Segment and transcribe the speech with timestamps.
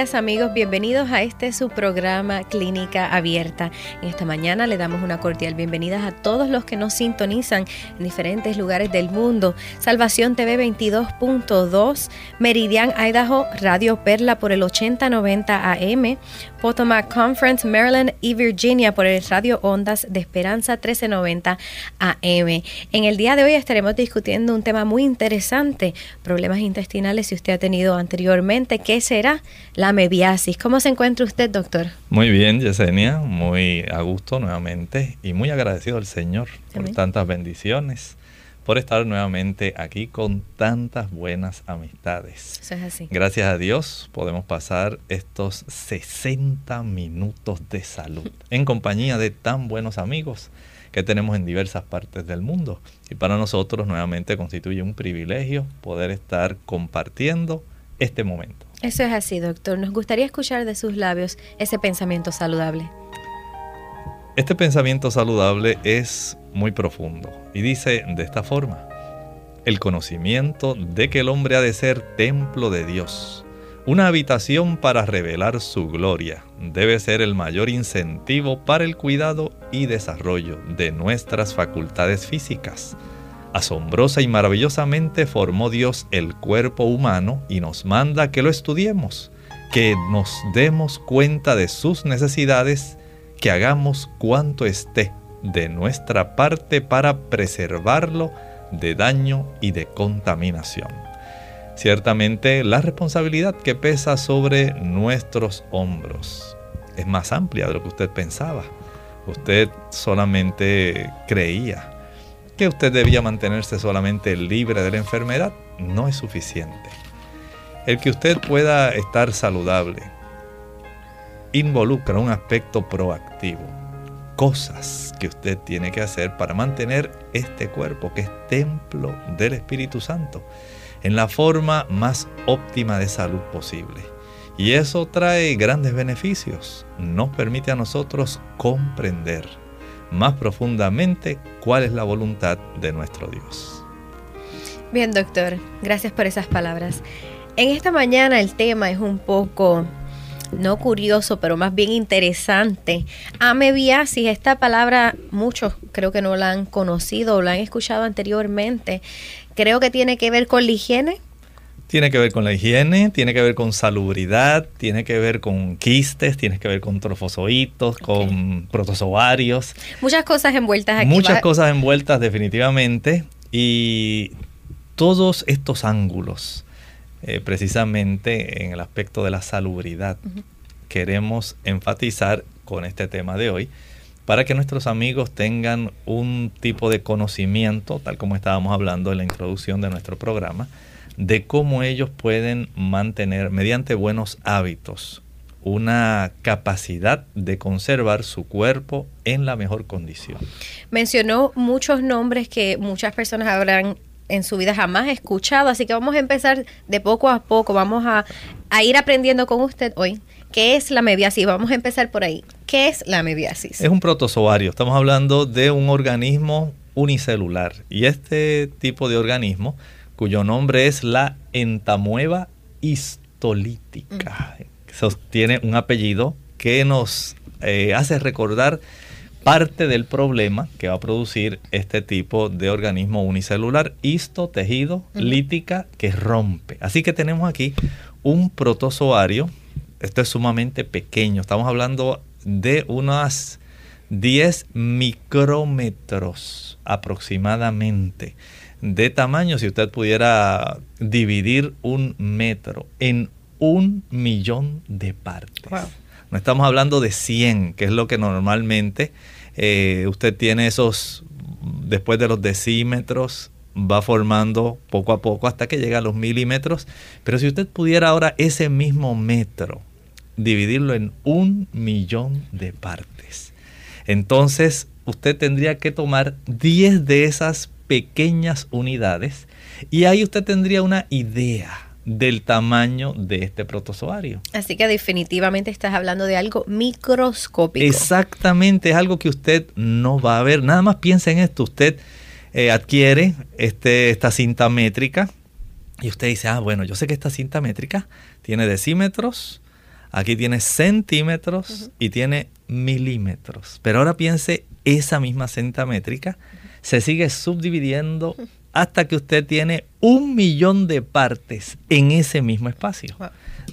[0.00, 3.70] Amigos, bienvenidos a este su programa Clínica Abierta.
[4.00, 7.66] En esta mañana le damos una cordial bienvenida a todos los que nos sintonizan
[7.98, 9.54] en diferentes lugares del mundo.
[9.78, 16.16] Salvación TV 22.2, Meridian Idaho, Radio Perla por el 8090 AM,
[16.60, 21.58] Potomac Conference, Maryland y Virginia por el Radio Ondas de Esperanza 1390
[21.98, 22.62] AM.
[22.92, 27.54] En el día de hoy estaremos discutiendo un tema muy interesante, problemas intestinales si usted
[27.54, 29.42] ha tenido anteriormente, ¿qué será?
[29.74, 30.58] la mebiasis.
[30.58, 31.86] ¿Cómo se encuentra usted, doctor?
[32.10, 38.16] Muy bien, Yesenia, muy a gusto nuevamente y muy agradecido al Señor por tantas bendiciones,
[38.70, 42.60] por estar nuevamente aquí con tantas buenas amistades.
[42.60, 43.08] Eso es así.
[43.10, 49.98] Gracias a Dios podemos pasar estos 60 minutos de salud en compañía de tan buenos
[49.98, 50.50] amigos
[50.92, 52.80] que tenemos en diversas partes del mundo.
[53.10, 57.64] Y para nosotros nuevamente constituye un privilegio poder estar compartiendo
[57.98, 58.66] este momento.
[58.82, 59.80] Eso es así, doctor.
[59.80, 62.88] Nos gustaría escuchar de sus labios ese pensamiento saludable.
[64.36, 68.88] Este pensamiento saludable es muy profundo y dice de esta forma,
[69.64, 73.44] el conocimiento de que el hombre ha de ser templo de Dios,
[73.86, 79.86] una habitación para revelar su gloria, debe ser el mayor incentivo para el cuidado y
[79.86, 82.96] desarrollo de nuestras facultades físicas.
[83.52, 89.32] Asombrosa y maravillosamente formó Dios el cuerpo humano y nos manda que lo estudiemos,
[89.72, 92.96] que nos demos cuenta de sus necesidades,
[93.40, 95.12] que hagamos cuanto esté
[95.42, 98.30] de nuestra parte para preservarlo
[98.70, 100.88] de daño y de contaminación.
[101.74, 106.56] Ciertamente la responsabilidad que pesa sobre nuestros hombros
[106.96, 108.62] es más amplia de lo que usted pensaba.
[109.26, 111.90] Usted solamente creía
[112.58, 116.90] que usted debía mantenerse solamente libre de la enfermedad no es suficiente.
[117.86, 120.19] El que usted pueda estar saludable
[121.52, 123.66] involucra un aspecto proactivo,
[124.36, 130.00] cosas que usted tiene que hacer para mantener este cuerpo que es templo del Espíritu
[130.00, 130.42] Santo
[131.02, 134.00] en la forma más óptima de salud posible.
[134.56, 136.84] Y eso trae grandes beneficios.
[136.98, 139.46] Nos permite a nosotros comprender
[140.10, 143.84] más profundamente cuál es la voluntad de nuestro Dios.
[144.92, 147.02] Bien, doctor, gracias por esas palabras.
[147.56, 149.86] En esta mañana el tema es un poco,
[150.52, 153.04] no curioso, pero más bien interesante.
[153.38, 159.02] Amebiasis, esta palabra muchos creo que no la han conocido o la han escuchado anteriormente.
[159.54, 161.20] Creo que tiene que ver con la higiene
[161.90, 165.76] tiene que ver con la higiene, tiene que ver con salubridad, tiene que ver con
[165.76, 169.74] quistes, tiene que ver con trofozoitos, con protozoarios.
[170.00, 171.08] Muchas cosas envueltas aquí.
[171.08, 173.24] Muchas cosas envueltas definitivamente.
[173.50, 174.30] Y
[174.94, 176.64] todos estos ángulos,
[177.22, 180.18] eh, precisamente en el aspecto de la salubridad,
[180.88, 183.68] queremos enfatizar con este tema de hoy
[184.24, 189.24] para que nuestros amigos tengan un tipo de conocimiento, tal como estábamos hablando en la
[189.24, 190.68] introducción de nuestro programa,
[191.16, 195.22] de cómo ellos pueden mantener mediante buenos hábitos
[195.62, 200.38] una capacidad de conservar su cuerpo en la mejor condición.
[200.90, 203.98] Mencionó muchos nombres que muchas personas habrán
[204.30, 208.04] en su vida jamás escuchado, así que vamos a empezar de poco a poco, vamos
[208.06, 208.24] a,
[208.82, 210.20] ir aprendiendo con usted hoy.
[210.52, 211.46] ¿Qué es la mebiasis?
[211.46, 212.44] Vamos a empezar por ahí.
[212.66, 213.80] ¿Qué es la mebiasis?
[213.80, 214.70] Es un protozoario.
[214.70, 217.72] Estamos hablando de un organismo unicelular.
[217.88, 219.76] Y este tipo de organismo
[220.16, 222.48] cuyo nombre es la entamueva
[222.80, 224.58] histolítica.
[225.30, 228.80] Tiene un apellido que nos eh, hace recordar
[229.42, 235.86] parte del problema que va a producir este tipo de organismo unicelular, histo, tejido, lítica,
[235.96, 236.76] que rompe.
[236.80, 237.74] Así que tenemos aquí
[238.22, 239.48] un protozoario,
[240.00, 243.60] esto es sumamente pequeño, estamos hablando de unas
[244.10, 248.34] 10 micrómetros aproximadamente
[248.80, 249.58] de tamaño.
[249.58, 255.70] Si usted pudiera dividir un metro en un millón de partes.
[256.30, 259.12] No estamos hablando de 100, que es lo que normalmente
[259.56, 261.24] eh, usted tiene esos,
[261.84, 266.88] después de los decímetros, va formando poco a poco hasta que llega a los milímetros.
[267.24, 269.82] Pero si usted pudiera ahora ese mismo metro
[270.36, 273.52] dividirlo en un millón de partes,
[274.06, 279.48] entonces usted tendría que tomar 10 de esas pequeñas unidades
[279.90, 284.40] y ahí usted tendría una idea del tamaño de este protozoario.
[284.52, 287.84] Así que definitivamente estás hablando de algo microscópico.
[287.84, 290.62] Exactamente, es algo que usted no va a ver.
[290.62, 291.98] Nada más piensa en esto, usted
[292.52, 295.30] eh, adquiere este, esta cinta métrica
[296.00, 298.08] y usted dice, ah, bueno, yo sé que esta cinta métrica
[298.42, 299.60] tiene decímetros,
[300.10, 303.80] aquí tiene centímetros y tiene milímetros.
[303.82, 306.38] Pero ahora piense esa misma cinta métrica
[306.82, 308.36] se sigue subdividiendo
[308.72, 313.16] hasta que usted tiene un millón de partes en ese mismo espacio.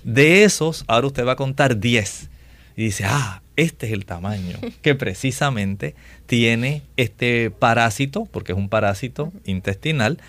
[0.04, 2.30] De esos, ahora usted va a contar 10.
[2.76, 5.96] Y dice, ah, este es el tamaño que precisamente
[6.26, 10.20] tiene este parásito, porque es un parásito intestinal,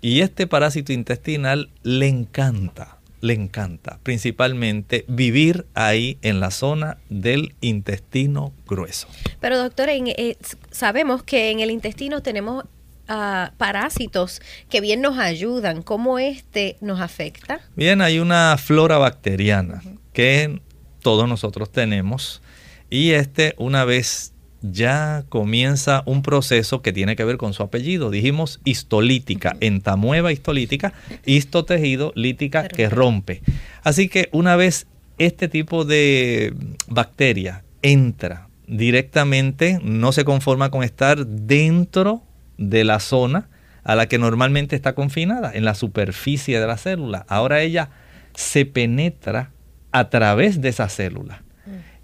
[0.00, 7.54] y este parásito intestinal le encanta, le encanta principalmente vivir ahí en la zona del
[7.62, 9.08] intestino grueso.
[9.40, 10.36] Pero doctor, eh,
[10.70, 12.64] sabemos que en el intestino tenemos
[13.06, 15.82] parásitos que bien nos ayudan.
[15.82, 17.60] ¿Cómo este nos afecta?
[17.76, 20.60] Bien, hay una flora bacteriana que
[21.00, 22.42] todos nosotros tenemos
[22.90, 28.10] y este una vez ya comienza un proceso que tiene que ver con su apellido.
[28.10, 30.94] Dijimos histolítica, entamueva histolítica,
[31.26, 33.42] histotejido, lítica que rompe.
[33.82, 34.86] Así que una vez
[35.18, 36.54] este tipo de
[36.88, 42.22] bacteria entra directamente, no se conforma con estar dentro
[42.58, 43.48] de la zona
[43.82, 47.26] a la que normalmente está confinada, en la superficie de la célula.
[47.28, 47.90] Ahora ella
[48.34, 49.50] se penetra
[49.92, 51.44] a través de esa célula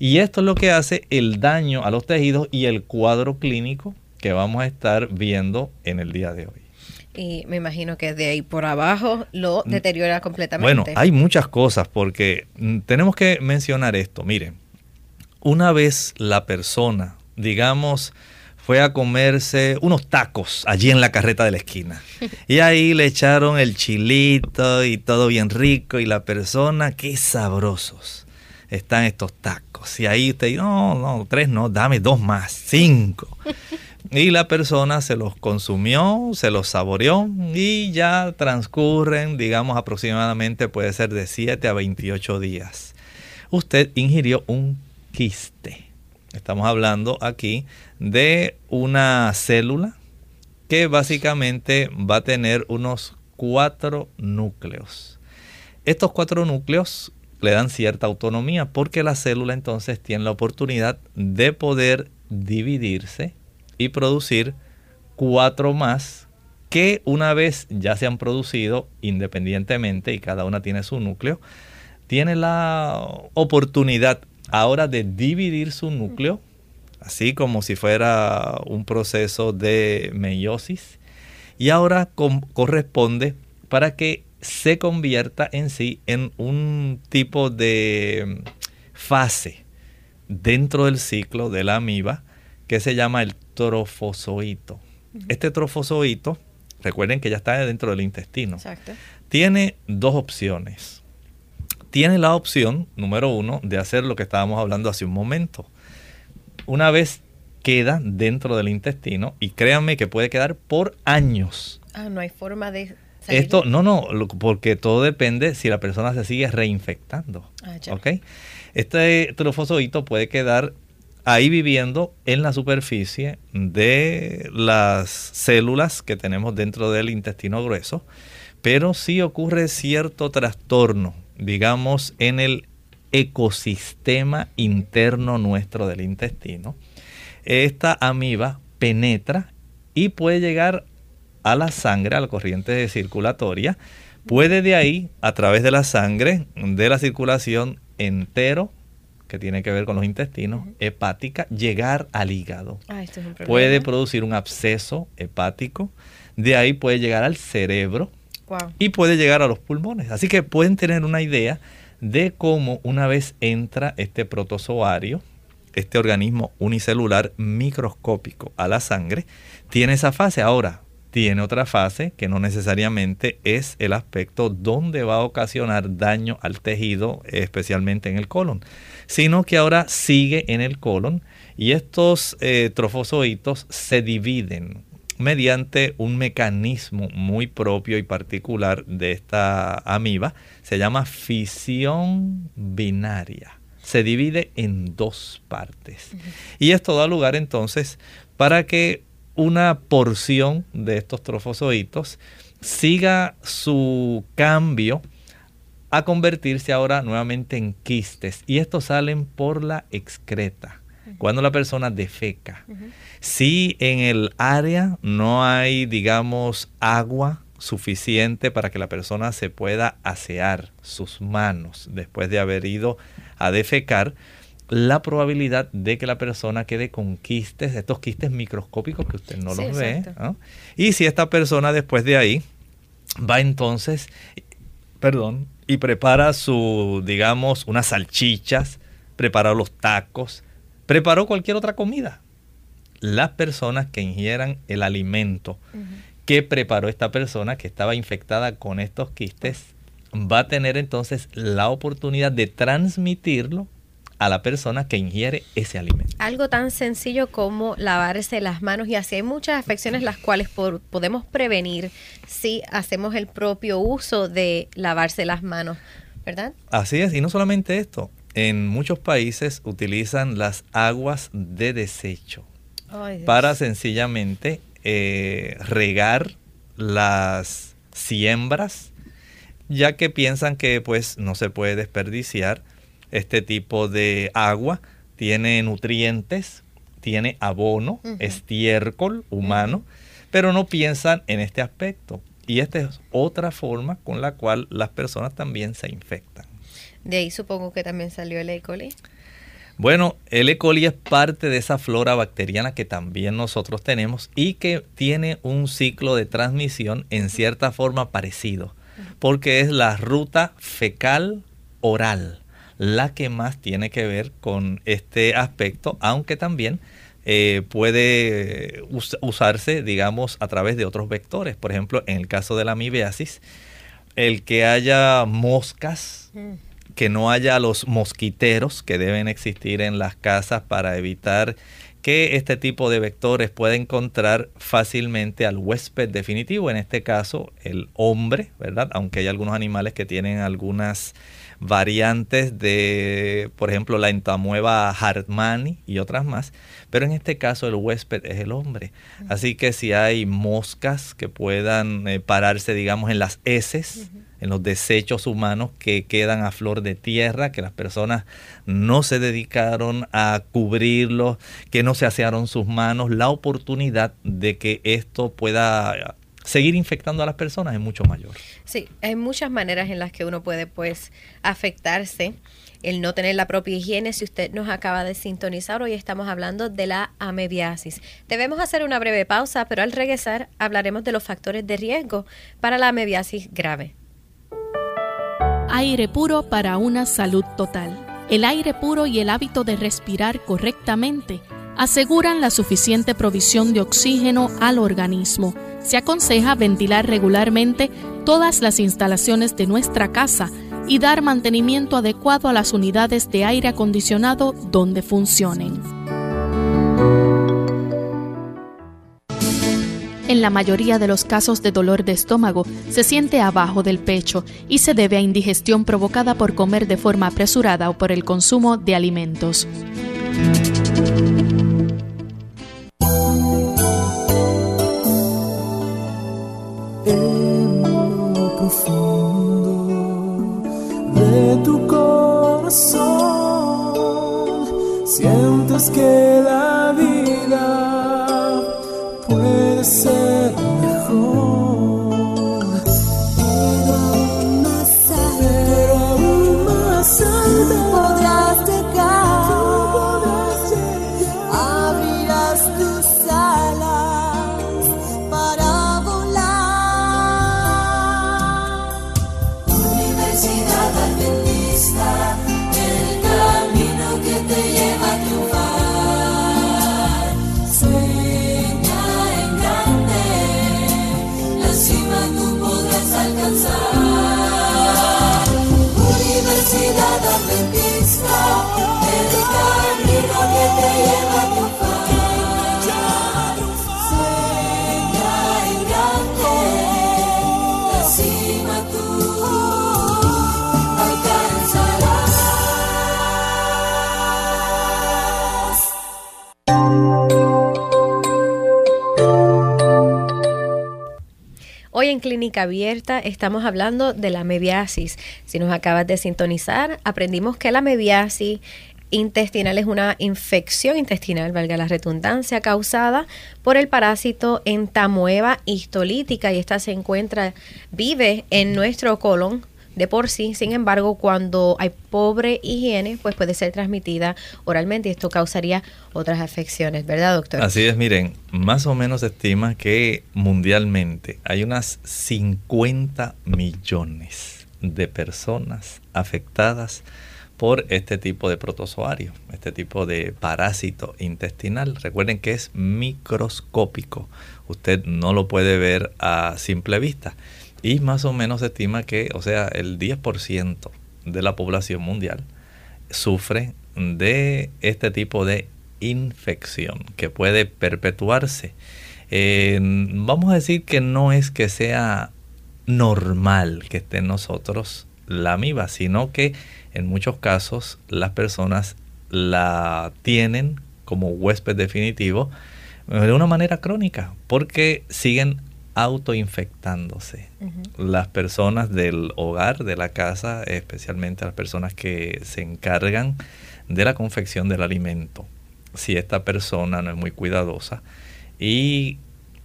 [0.00, 3.94] y esto es lo que hace el daño a los tejidos y el cuadro clínico
[4.16, 6.62] que vamos a estar viendo en el día de hoy.
[7.14, 9.70] Y me imagino que de ahí por abajo lo mm.
[9.70, 10.74] deteriora completamente.
[10.74, 14.22] Bueno, hay muchas cosas porque mm, tenemos que mencionar esto.
[14.22, 14.54] Miren,
[15.40, 18.14] una vez la persona, digamos,
[18.70, 22.00] fue a comerse unos tacos allí en la carreta de la esquina.
[22.46, 28.28] Y ahí le echaron el chilito y todo bien rico y la persona, qué sabrosos
[28.68, 29.98] están estos tacos.
[29.98, 33.36] Y ahí usted no, no, tres no, dame dos más, cinco.
[34.12, 40.92] Y la persona se los consumió, se los saboreó y ya transcurren, digamos, aproximadamente puede
[40.92, 42.94] ser de 7 a 28 días.
[43.50, 44.78] Usted ingirió un
[45.10, 45.89] quiste.
[46.32, 47.66] Estamos hablando aquí
[47.98, 49.96] de una célula
[50.68, 55.18] que básicamente va a tener unos cuatro núcleos.
[55.84, 61.52] Estos cuatro núcleos le dan cierta autonomía porque la célula entonces tiene la oportunidad de
[61.52, 63.34] poder dividirse
[63.76, 64.54] y producir
[65.16, 66.28] cuatro más
[66.68, 71.40] que una vez ya se han producido independientemente y cada una tiene su núcleo,
[72.06, 74.20] tiene la oportunidad
[74.52, 76.40] ahora de dividir su núcleo,
[77.00, 80.98] así como si fuera un proceso de meiosis,
[81.58, 82.10] y ahora
[82.54, 83.34] corresponde
[83.68, 88.42] para que se convierta en sí en un tipo de
[88.92, 89.64] fase
[90.28, 92.22] dentro del ciclo de la amiba
[92.66, 94.80] que se llama el trofozoito.
[95.28, 96.38] Este trofozoito,
[96.82, 98.58] recuerden que ya está dentro del intestino,
[99.28, 101.02] tiene dos opciones.
[101.90, 105.66] Tiene la opción, número uno, de hacer lo que estábamos hablando hace un momento.
[106.66, 107.22] Una vez
[107.62, 111.80] queda dentro del intestino, y créanme que puede quedar por años.
[111.92, 112.94] Ah, no hay forma de
[113.28, 117.48] esto, no, no, porque todo depende si la persona se sigue reinfectando.
[117.62, 117.76] Ah,
[118.74, 120.72] Este trofozoito puede quedar
[121.24, 128.04] ahí viviendo en la superficie de las células que tenemos dentro del intestino grueso,
[128.62, 132.68] pero si ocurre cierto trastorno, digamos, en el
[133.12, 136.76] ecosistema interno nuestro del intestino,
[137.44, 139.52] esta amiba penetra
[139.94, 140.84] y puede llegar
[141.42, 143.78] a la sangre, a la corriente circulatoria,
[144.26, 148.70] puede de ahí, a través de la sangre, de la circulación entero,
[149.26, 152.80] que tiene que ver con los intestinos, hepática, llegar al hígado.
[152.88, 153.48] Ah, esto es un problema.
[153.48, 155.90] Puede producir un absceso hepático,
[156.36, 158.10] de ahí puede llegar al cerebro
[158.78, 160.10] Y puede llegar a los pulmones.
[160.10, 161.60] Así que pueden tener una idea
[162.00, 165.22] de cómo una vez entra este protozoario,
[165.74, 169.26] este organismo unicelular microscópico a la sangre,
[169.68, 170.42] tiene esa fase.
[170.42, 176.38] Ahora, tiene otra fase que no necesariamente es el aspecto donde va a ocasionar daño
[176.40, 178.64] al tejido, especialmente en el colon,
[179.06, 181.22] sino que ahora sigue en el colon
[181.56, 184.84] y estos eh, trofozoitos se dividen
[185.20, 193.60] mediante un mecanismo muy propio y particular de esta amiba, se llama fisión binaria.
[193.82, 196.12] Se divide en dos partes.
[196.58, 197.98] Y esto da lugar entonces
[198.36, 202.18] para que una porción de estos trofozoitos
[202.60, 205.02] siga su cambio
[205.90, 208.42] a convertirse ahora nuevamente en quistes.
[208.46, 210.80] Y estos salen por la excreta,
[211.18, 212.64] cuando la persona defeca.
[213.20, 219.96] Si en el área no hay, digamos, agua suficiente para que la persona se pueda
[220.02, 222.96] asear sus manos después de haber ido
[223.36, 224.14] a defecar,
[224.70, 229.54] la probabilidad de que la persona quede con quistes, estos quistes microscópicos que usted no
[229.54, 230.04] Sí, los ve.
[230.76, 232.42] Y si esta persona después de ahí
[233.18, 234.08] va entonces,
[235.00, 238.78] perdón, y prepara su, digamos, unas salchichas,
[239.16, 240.44] prepara los tacos,
[240.90, 242.20] preparó cualquier otra comida.
[242.98, 245.56] Las personas que ingieran el alimento
[246.24, 249.66] que preparó esta persona que estaba infectada con estos quistes
[250.12, 253.68] va a tener entonces la oportunidad de transmitirlo
[254.18, 256.16] a la persona que ingiere ese alimento.
[256.18, 260.80] Algo tan sencillo como lavarse las manos y así hay muchas afecciones las cuales por-
[260.80, 261.92] podemos prevenir
[262.26, 265.78] si hacemos el propio uso de lavarse las manos,
[266.26, 266.52] ¿verdad?
[266.72, 272.44] Así es, y no solamente esto, en muchos países utilizan las aguas de desecho
[273.24, 276.32] para sencillamente eh, regar
[276.76, 278.90] las siembras,
[279.68, 282.62] ya que piensan que pues no se puede desperdiciar
[283.12, 284.80] este tipo de agua,
[285.16, 286.62] tiene nutrientes,
[287.00, 289.84] tiene abono, estiércol humano,
[290.30, 292.20] pero no piensan en este aspecto.
[292.46, 296.49] Y esta es otra forma con la cual las personas también se infectan.
[297.04, 298.60] De ahí supongo que también salió el E.
[298.60, 298.94] coli.
[299.78, 300.58] Bueno, el E.
[300.58, 305.68] coli es parte de esa flora bacteriana que también nosotros tenemos y que tiene un
[305.68, 308.74] ciclo de transmisión en cierta forma parecido,
[309.18, 311.42] porque es la ruta fecal
[311.80, 312.40] oral
[312.76, 316.80] la que más tiene que ver con este aspecto, aunque también
[317.26, 321.56] eh, puede us- usarse, digamos, a través de otros vectores.
[321.56, 323.42] Por ejemplo, en el caso de la amibiasis,
[324.16, 326.52] el que haya moscas Mm.
[327.00, 331.56] Que no haya los mosquiteros que deben existir en las casas para evitar
[332.02, 337.88] que este tipo de vectores pueda encontrar fácilmente al huésped definitivo, en este caso el
[337.94, 338.90] hombre, ¿verdad?
[338.92, 341.14] Aunque hay algunos animales que tienen algunas
[341.60, 346.52] variantes de, por ejemplo, la entamueva hartmani y otras más,
[346.88, 348.92] pero en este caso el huésped es el hombre.
[349.28, 354.62] Así que si hay moscas que puedan eh, pararse, digamos, en las heces, en los
[354.62, 358.24] desechos humanos que quedan a flor de tierra, que las personas
[358.64, 361.36] no se dedicaron a cubrirlos,
[361.70, 367.26] que no se asearon sus manos, la oportunidad de que esto pueda seguir infectando a
[367.26, 368.34] las personas es mucho mayor.
[368.64, 372.34] Sí, hay muchas maneras en las que uno puede pues afectarse.
[372.82, 376.70] El no tener la propia higiene, si usted nos acaba de sintonizar, hoy estamos hablando
[376.70, 378.00] de la amebiasis.
[378.26, 382.24] Debemos hacer una breve pausa, pero al regresar hablaremos de los factores de riesgo
[382.60, 383.94] para la amebiasis grave.
[385.68, 388.06] Aire puro para una salud total.
[388.30, 391.40] El aire puro y el hábito de respirar correctamente
[391.76, 395.54] aseguran la suficiente provisión de oxígeno al organismo.
[395.82, 397.90] Se aconseja ventilar regularmente
[398.24, 400.50] todas las instalaciones de nuestra casa
[400.86, 405.80] y dar mantenimiento adecuado a las unidades de aire acondicionado donde funcionen.
[410.30, 414.44] En la mayoría de los casos de dolor de estómago se siente abajo del pecho
[414.68, 418.76] y se debe a indigestión provocada por comer de forma apresurada o por el consumo
[418.76, 419.66] de alimentos.
[431.62, 433.10] Tu corazón.
[435.04, 438.62] Sientes que la vida
[439.26, 440.39] puede ser
[502.20, 505.18] Clínica Abierta estamos hablando de la mebiasis.
[505.46, 508.60] Si nos acabas de sintonizar, aprendimos que la mebiasis
[509.10, 513.26] intestinal es una infección intestinal, valga la redundancia, causada
[513.62, 517.54] por el parásito entamoeba histolítica y esta se encuentra,
[517.90, 520.54] vive en nuestro colon de por sí.
[520.54, 525.82] Sin embargo, cuando hay pobre higiene, pues puede ser transmitida oralmente y esto causaría
[526.12, 527.62] otras afecciones, ¿verdad, doctor?
[527.62, 535.08] Así es, miren, más o menos se estima que mundialmente hay unas 50 millones de
[535.08, 537.02] personas afectadas
[537.60, 541.94] por este tipo de protozoario, este tipo de parásito intestinal.
[541.96, 544.30] Recuerden que es microscópico.
[544.66, 547.36] Usted no lo puede ver a simple vista.
[547.82, 550.90] Y más o menos se estima que, o sea, el 10%
[551.24, 552.44] de la población mundial
[553.10, 555.68] sufre de este tipo de
[556.00, 558.74] infección que puede perpetuarse.
[559.30, 562.30] vamos a decir que no es que sea
[562.86, 566.54] normal que esté en nosotros la amiba, sino que
[566.92, 568.96] en muchos casos las personas
[569.30, 572.50] la tienen como huésped definitivo
[573.06, 575.60] de una manera crónica, porque siguen
[575.94, 577.48] autoinfectándose.
[577.96, 583.36] Las personas del hogar, de la casa, especialmente las personas que se encargan
[583.88, 585.46] de la confección del alimento,
[585.94, 588.02] si esta persona no es muy cuidadosa
[588.58, 589.18] y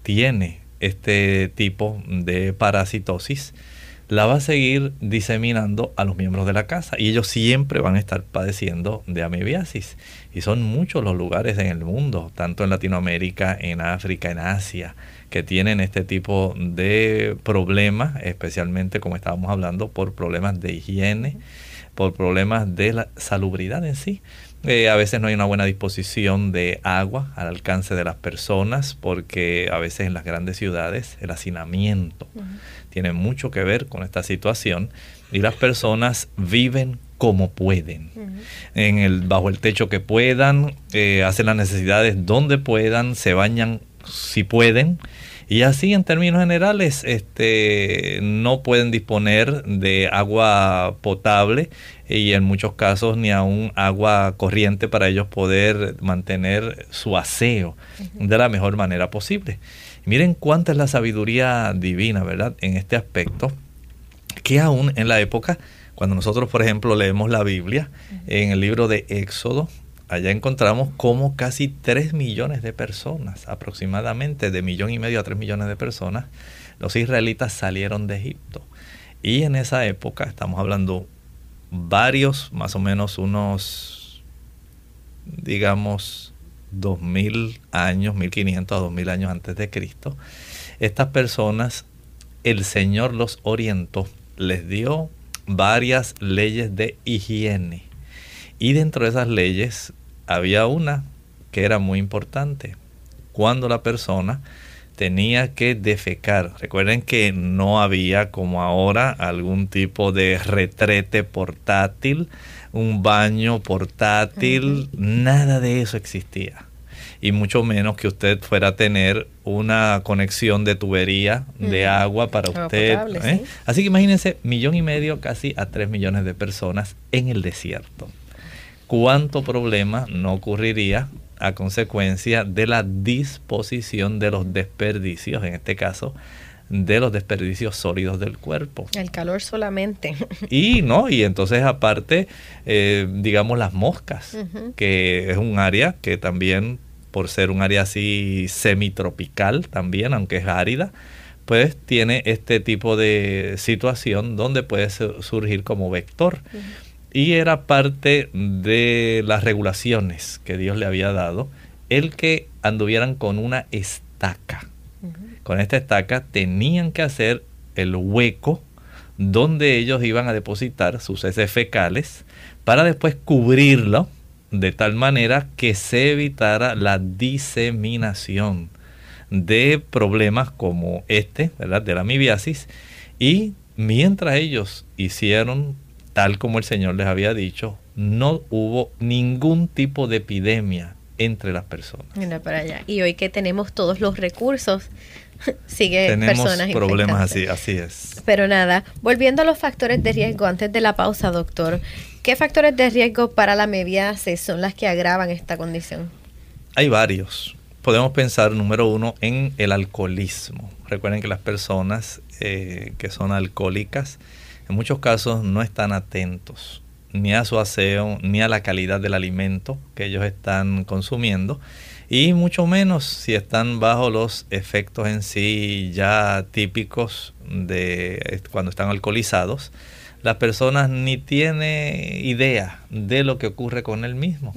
[0.03, 3.53] tiene este tipo de parasitosis,
[4.07, 7.95] la va a seguir diseminando a los miembros de la casa y ellos siempre van
[7.95, 9.97] a estar padeciendo de amibiasis.
[10.33, 14.95] Y son muchos los lugares en el mundo, tanto en Latinoamérica, en África, en Asia,
[15.29, 21.37] que tienen este tipo de problemas, especialmente como estábamos hablando, por problemas de higiene,
[21.95, 24.21] por problemas de la salubridad en sí.
[24.67, 28.95] Eh, a veces no hay una buena disposición de agua al alcance de las personas
[28.95, 32.27] porque a veces en las grandes ciudades el hacinamiento
[32.89, 34.89] tiene mucho que ver con esta situación
[35.31, 38.11] y las personas viven como pueden,
[38.73, 43.81] en el, bajo el techo que puedan, eh, hacen las necesidades donde puedan, se bañan
[44.07, 44.99] si pueden,
[45.47, 51.69] y así en términos generales este, no pueden disponer de agua potable
[52.09, 57.77] y en muchos casos ni aún agua corriente para ellos poder mantener su aseo
[58.15, 59.59] de la mejor manera posible.
[60.05, 62.55] miren cuánta es la sabiduría divina, ¿verdad?
[62.61, 63.51] En este aspecto,
[64.43, 65.59] que aún en la época,
[65.93, 67.89] cuando nosotros, por ejemplo, leemos la Biblia,
[68.27, 69.69] en el libro de Éxodo,
[70.07, 75.37] allá encontramos como casi 3 millones de personas, aproximadamente de millón y medio a 3
[75.37, 76.25] millones de personas,
[76.79, 78.61] los israelitas salieron de Egipto.
[79.23, 81.07] Y en esa época, estamos hablando
[81.71, 84.23] varios, más o menos unos,
[85.25, 86.33] digamos,
[86.71, 90.15] 2000 años, 1500 a 2000 años antes de Cristo,
[90.79, 91.85] estas personas,
[92.43, 95.09] el Señor los orientó, les dio
[95.47, 97.94] varias leyes de higiene
[98.59, 99.93] y dentro de esas leyes
[100.27, 101.03] había una
[101.51, 102.75] que era muy importante.
[103.31, 104.41] Cuando la persona
[104.95, 106.53] tenía que defecar.
[106.59, 112.29] Recuerden que no había como ahora algún tipo de retrete portátil,
[112.71, 116.65] un baño portátil, nada de eso existía.
[117.21, 122.49] Y mucho menos que usted fuera a tener una conexión de tubería de agua para
[122.49, 122.99] usted.
[123.23, 123.43] ¿eh?
[123.65, 128.07] Así que imagínense, millón y medio, casi a tres millones de personas en el desierto
[128.87, 136.13] cuánto problema no ocurriría a consecuencia de la disposición de los desperdicios, en este caso,
[136.69, 138.87] de los desperdicios sólidos del cuerpo.
[138.95, 140.15] El calor solamente.
[140.49, 142.27] Y no, y entonces aparte,
[142.65, 144.37] eh, digamos las moscas,
[144.75, 146.79] que es un área que también,
[147.11, 150.91] por ser un área así semitropical también, aunque es árida,
[151.45, 156.39] pues tiene este tipo de situación donde puede surgir como vector
[157.15, 161.47] y era parte de las regulaciones que Dios le había dado
[161.87, 164.67] el que anduvieran con una estaca.
[165.43, 168.61] Con esta estaca tenían que hacer el hueco
[169.17, 172.25] donde ellos iban a depositar sus heces fecales
[172.65, 174.09] para después cubrirlo
[174.51, 178.69] de tal manera que se evitara la diseminación
[179.29, 181.81] de problemas como este, ¿verdad?
[181.81, 182.67] de la amibiasis.
[183.19, 185.77] Y mientras ellos hicieron
[186.15, 191.65] tal como el Señor les había dicho, no hubo ningún tipo de epidemia entre las
[191.65, 192.07] personas.
[192.15, 192.83] Mira para allá.
[192.87, 194.83] Y hoy que tenemos todos los recursos,
[195.67, 198.21] sigue tenemos personas problemas así, así es.
[198.23, 201.81] Pero nada, volviendo a los factores de riesgo antes de la pausa, doctor,
[202.23, 206.09] ¿qué factores de riesgo para la mebiasis son las que agravan esta condición?
[206.75, 207.57] Hay varios.
[207.81, 210.71] Podemos pensar, número uno, en el alcoholismo.
[210.87, 214.17] Recuerden que las personas eh, que son alcohólicas,
[214.67, 216.81] en muchos casos no están atentos
[217.15, 221.59] ni a su aseo, ni a la calidad del alimento que ellos están consumiendo,
[222.09, 228.89] y mucho menos si están bajo los efectos en sí ya típicos de cuando están
[228.89, 229.71] alcoholizados.
[230.21, 234.53] Las personas ni tienen idea de lo que ocurre con él mismo.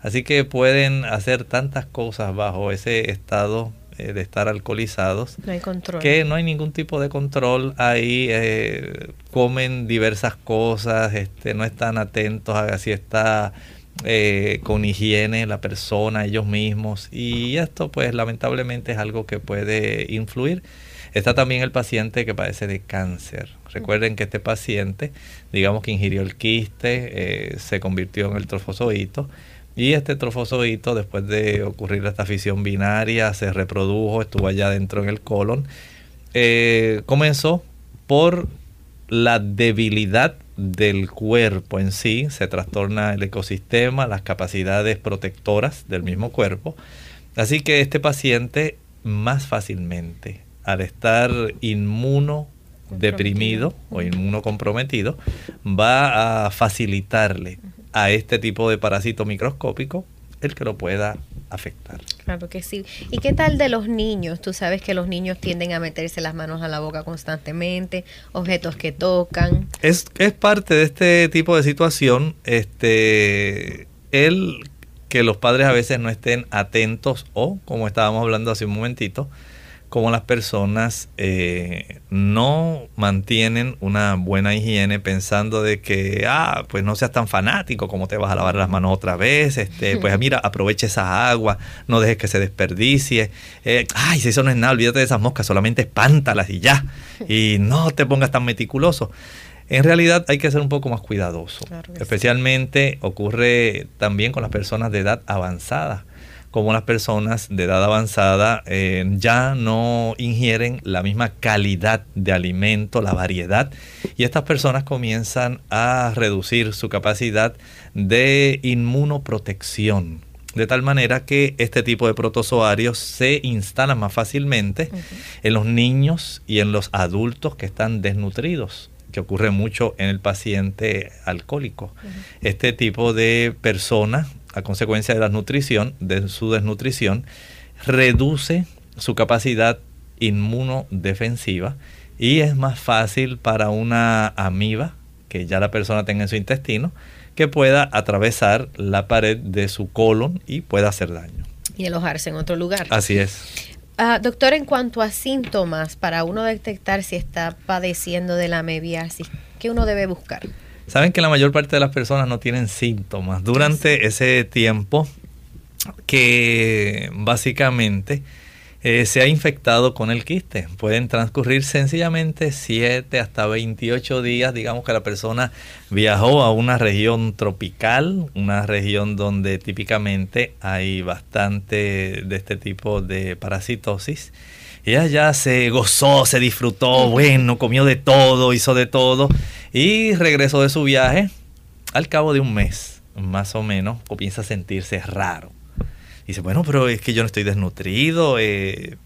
[0.00, 5.36] Así que pueden hacer tantas cosas bajo ese estado eh, de estar alcoholizados.
[5.44, 6.02] No hay control.
[6.02, 7.74] Que no hay ningún tipo de control.
[7.76, 13.52] Ahí eh, comen diversas cosas, este, no están atentos a si está
[14.04, 17.08] eh, con higiene la persona, ellos mismos.
[17.12, 20.64] Y esto pues lamentablemente es algo que puede influir.
[21.12, 23.50] Está también el paciente que padece de cáncer.
[23.72, 25.12] Recuerden que este paciente,
[25.52, 29.28] digamos que ingirió el quiste, se convirtió en el trofozoito
[29.76, 35.08] y este trofozoito, después de ocurrir esta fisión binaria, se reprodujo, estuvo allá dentro en
[35.08, 35.66] el colon.
[36.32, 37.64] Eh, comenzó
[38.06, 38.46] por
[39.08, 46.30] la debilidad del cuerpo en sí, se trastorna el ecosistema, las capacidades protectoras del mismo
[46.30, 46.76] cuerpo.
[47.34, 52.46] Así que este paciente más fácilmente, al estar inmuno
[52.90, 55.18] deprimido o inmunocomprometido,
[55.66, 57.58] va a facilitarle
[57.94, 60.04] a este tipo de parásito microscópico
[60.42, 61.16] el que lo pueda
[61.48, 62.00] afectar.
[62.24, 62.84] Claro que sí.
[63.10, 64.40] ¿Y qué tal de los niños?
[64.42, 68.76] Tú sabes que los niños tienden a meterse las manos a la boca constantemente, objetos
[68.76, 69.68] que tocan.
[69.80, 74.68] Es, es parte de este tipo de situación, este, el
[75.08, 79.30] que los padres a veces no estén atentos o, como estábamos hablando hace un momentito,
[79.88, 86.96] como las personas eh, no mantienen una buena higiene pensando de que, ah, pues no
[86.96, 90.38] seas tan fanático, como te vas a lavar las manos otra vez, este, pues mira,
[90.38, 93.30] aprovecha esa agua, no dejes que se desperdicie,
[93.64, 96.84] eh, ay, si eso no es nada, olvídate de esas moscas, solamente espántalas y ya,
[97.28, 99.12] y no te pongas tan meticuloso.
[99.68, 101.64] En realidad hay que ser un poco más cuidadoso.
[101.98, 106.04] Especialmente ocurre también con las personas de edad avanzada
[106.54, 113.02] como las personas de edad avanzada eh, ya no ingieren la misma calidad de alimento,
[113.02, 113.72] la variedad,
[114.16, 117.56] y estas personas comienzan a reducir su capacidad
[117.94, 120.20] de inmunoprotección.
[120.54, 124.90] De tal manera que este tipo de protozoarios se instalan más fácilmente
[125.42, 130.18] en los niños y en los adultos que están desnutridos que ocurre mucho en el
[130.18, 131.94] paciente alcohólico.
[132.42, 137.26] Este tipo de persona a consecuencia de la nutrición, de su desnutrición,
[137.86, 139.78] reduce su capacidad
[140.20, 141.76] inmunodefensiva
[142.18, 144.94] y es más fácil para una amiba
[145.28, 146.92] que ya la persona tenga en su intestino
[147.34, 151.44] que pueda atravesar la pared de su colon y pueda hacer daño.
[151.76, 152.86] Y alojarse en otro lugar.
[152.90, 153.74] Así es.
[153.96, 159.28] Ah, doctor, en cuanto a síntomas, para uno detectar si está padeciendo de la amebiasis,
[159.58, 160.42] ¿qué uno debe buscar?
[160.86, 165.08] Saben que la mayor parte de las personas no tienen síntomas durante ese tiempo
[166.06, 168.22] que básicamente
[168.82, 170.68] eh, se ha infectado con el quiste.
[170.76, 174.52] Pueden transcurrir sencillamente 7 hasta 28 días.
[174.52, 175.52] Digamos que la persona
[175.88, 183.36] viajó a una región tropical, una región donde típicamente hay bastante de este tipo de
[183.36, 184.32] parasitosis
[184.84, 189.28] ella ya se gozó, se disfrutó, bueno, comió de todo, hizo de todo
[189.74, 191.28] y regresó de su viaje.
[191.92, 195.52] Al cabo de un mes, más o menos, comienza a sentirse raro.
[196.26, 198.96] dice, bueno, pero es que yo no estoy desnutrido, eh,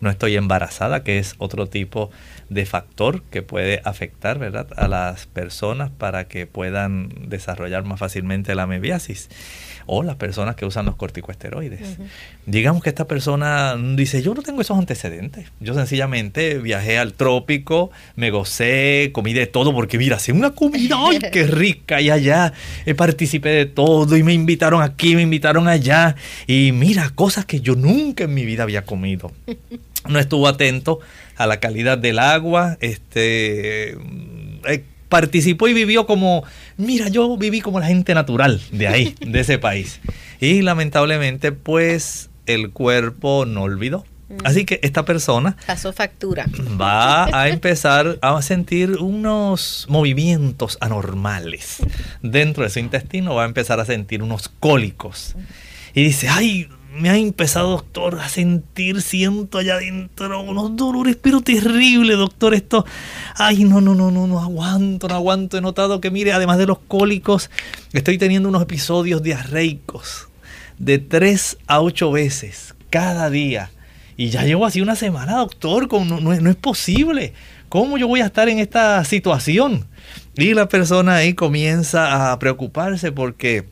[0.00, 2.35] no estoy embarazada, que es otro tipo de
[2.66, 4.68] factor que puede afectar ¿verdad?
[4.76, 9.28] a las personas para que puedan desarrollar más fácilmente la mebiasis
[9.86, 11.98] o las personas que usan los corticosteroides.
[12.44, 15.46] Digamos que esta persona dice, yo no tengo esos antecedentes.
[15.60, 20.96] Yo sencillamente viajé al trópico, me gocé, comí de todo, porque mira, hace una comida,
[20.98, 22.00] ¡ay, qué rica!
[22.00, 22.52] Y allá
[22.84, 26.16] eh, participé de todo y me invitaron aquí, me invitaron allá.
[26.48, 29.30] Y mira, cosas que yo nunca en mi vida había comido.
[30.08, 31.00] No estuvo atento
[31.36, 33.92] a la calidad del agua, este...
[34.66, 36.44] Eh, participó y vivió como,
[36.76, 40.00] mira, yo viví como la gente natural de ahí, de ese país.
[40.40, 44.04] Y lamentablemente, pues el cuerpo no olvidó.
[44.42, 46.46] Así que esta persona pasó factura.
[46.80, 51.78] Va a empezar a sentir unos movimientos anormales
[52.22, 55.36] dentro de su intestino, va a empezar a sentir unos cólicos.
[55.94, 61.40] Y dice, ay, me ha empezado, doctor, a sentir, siento allá adentro unos dolores, pero
[61.40, 62.86] terrible, doctor, esto,
[63.34, 66.66] ay, no, no, no, no, no aguanto, no aguanto, he notado que, mire, además de
[66.66, 67.50] los cólicos,
[67.92, 70.28] estoy teniendo unos episodios diarreicos
[70.78, 73.70] de tres a ocho veces cada día.
[74.16, 77.34] Y ya llevo así una semana, doctor, no, no, es posible.
[77.68, 79.86] ¿Cómo yo voy a estar en esta situación?
[80.36, 83.66] Y la persona ahí comienza a preocuparse porque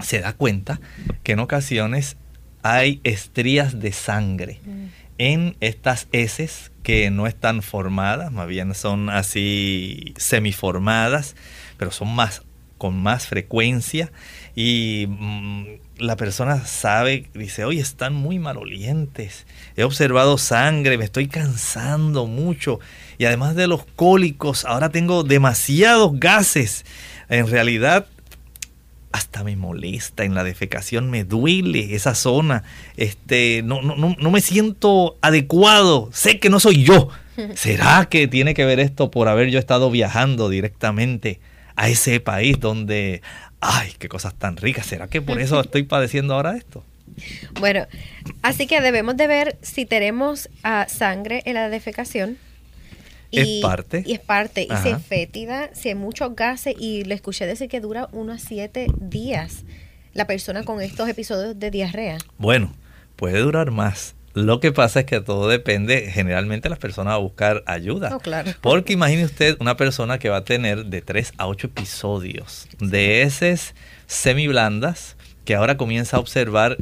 [0.00, 0.80] se da cuenta
[1.24, 2.16] que en ocasiones
[2.64, 4.86] hay estrías de sangre mm.
[5.18, 11.36] en estas heces que no están formadas, más bien son así semiformadas,
[11.76, 12.42] pero son más
[12.78, 14.10] con más frecuencia
[14.56, 15.64] y mm,
[15.98, 19.46] la persona sabe, dice, oye, están muy malolientes,
[19.76, 22.80] he observado sangre, me estoy cansando mucho
[23.18, 26.84] y además de los cólicos, ahora tengo demasiados gases.
[27.28, 28.06] En realidad,
[29.14, 32.64] hasta me molesta en la defecación, me duele esa zona,
[32.96, 37.10] este, no, no, no, no me siento adecuado, sé que no soy yo.
[37.54, 41.38] ¿Será que tiene que ver esto por haber yo estado viajando directamente
[41.76, 43.22] a ese país donde,
[43.60, 44.86] ay, qué cosas tan ricas?
[44.86, 46.82] ¿Será que por eso estoy padeciendo ahora esto?
[47.60, 47.86] Bueno,
[48.42, 52.36] así que debemos de ver si tenemos ah, sangre en la defecación
[53.40, 54.02] es parte.
[54.06, 54.62] Y es parte.
[54.62, 58.42] Y si es fétida, si hay muchos gases, y le escuché decir que dura unos
[58.42, 59.64] siete días
[60.12, 62.18] la persona con estos episodios de diarrea.
[62.38, 62.72] Bueno,
[63.16, 64.14] puede durar más.
[64.34, 68.18] Lo que pasa es que todo depende, generalmente las personas van a buscar ayuda.
[68.18, 68.50] claro.
[68.60, 73.22] Porque imagine usted una persona que va a tener de 3 a 8 episodios de
[73.22, 73.74] heces
[74.06, 76.78] semiblandas que ahora comienza a observar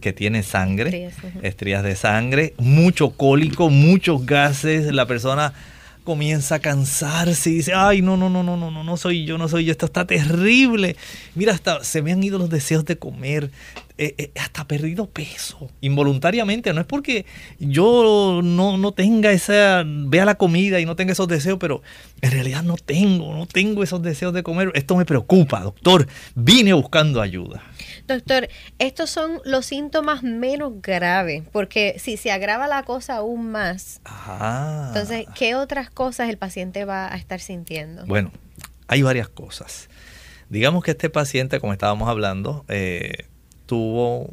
[0.00, 1.10] que tiene sangre,
[1.42, 5.52] estrías de sangre, mucho cólico, muchos gases, la persona
[6.10, 9.38] comienza a cansarse y dice, ay, no, no, no, no, no, no, no soy yo,
[9.38, 10.96] no soy yo, esto está terrible.
[11.36, 13.52] Mira, hasta se me han ido los deseos de comer,
[14.02, 16.72] eh, eh, hasta perdido peso, involuntariamente.
[16.72, 17.26] No es porque
[17.58, 21.82] yo no, no tenga esa, vea la comida y no tenga esos deseos, pero
[22.22, 24.72] en realidad no tengo, no tengo esos deseos de comer.
[24.72, 26.08] Esto me preocupa, doctor.
[26.34, 27.62] Vine buscando ayuda.
[28.08, 34.00] Doctor, estos son los síntomas menos graves, porque si se agrava la cosa aún más,
[34.88, 38.06] entonces, ¿qué otras cosas el paciente va a estar sintiendo?
[38.06, 38.32] Bueno,
[38.88, 39.90] hay varias cosas.
[40.48, 43.26] Digamos que este paciente, como estábamos hablando, eh,
[43.70, 44.28] tuvo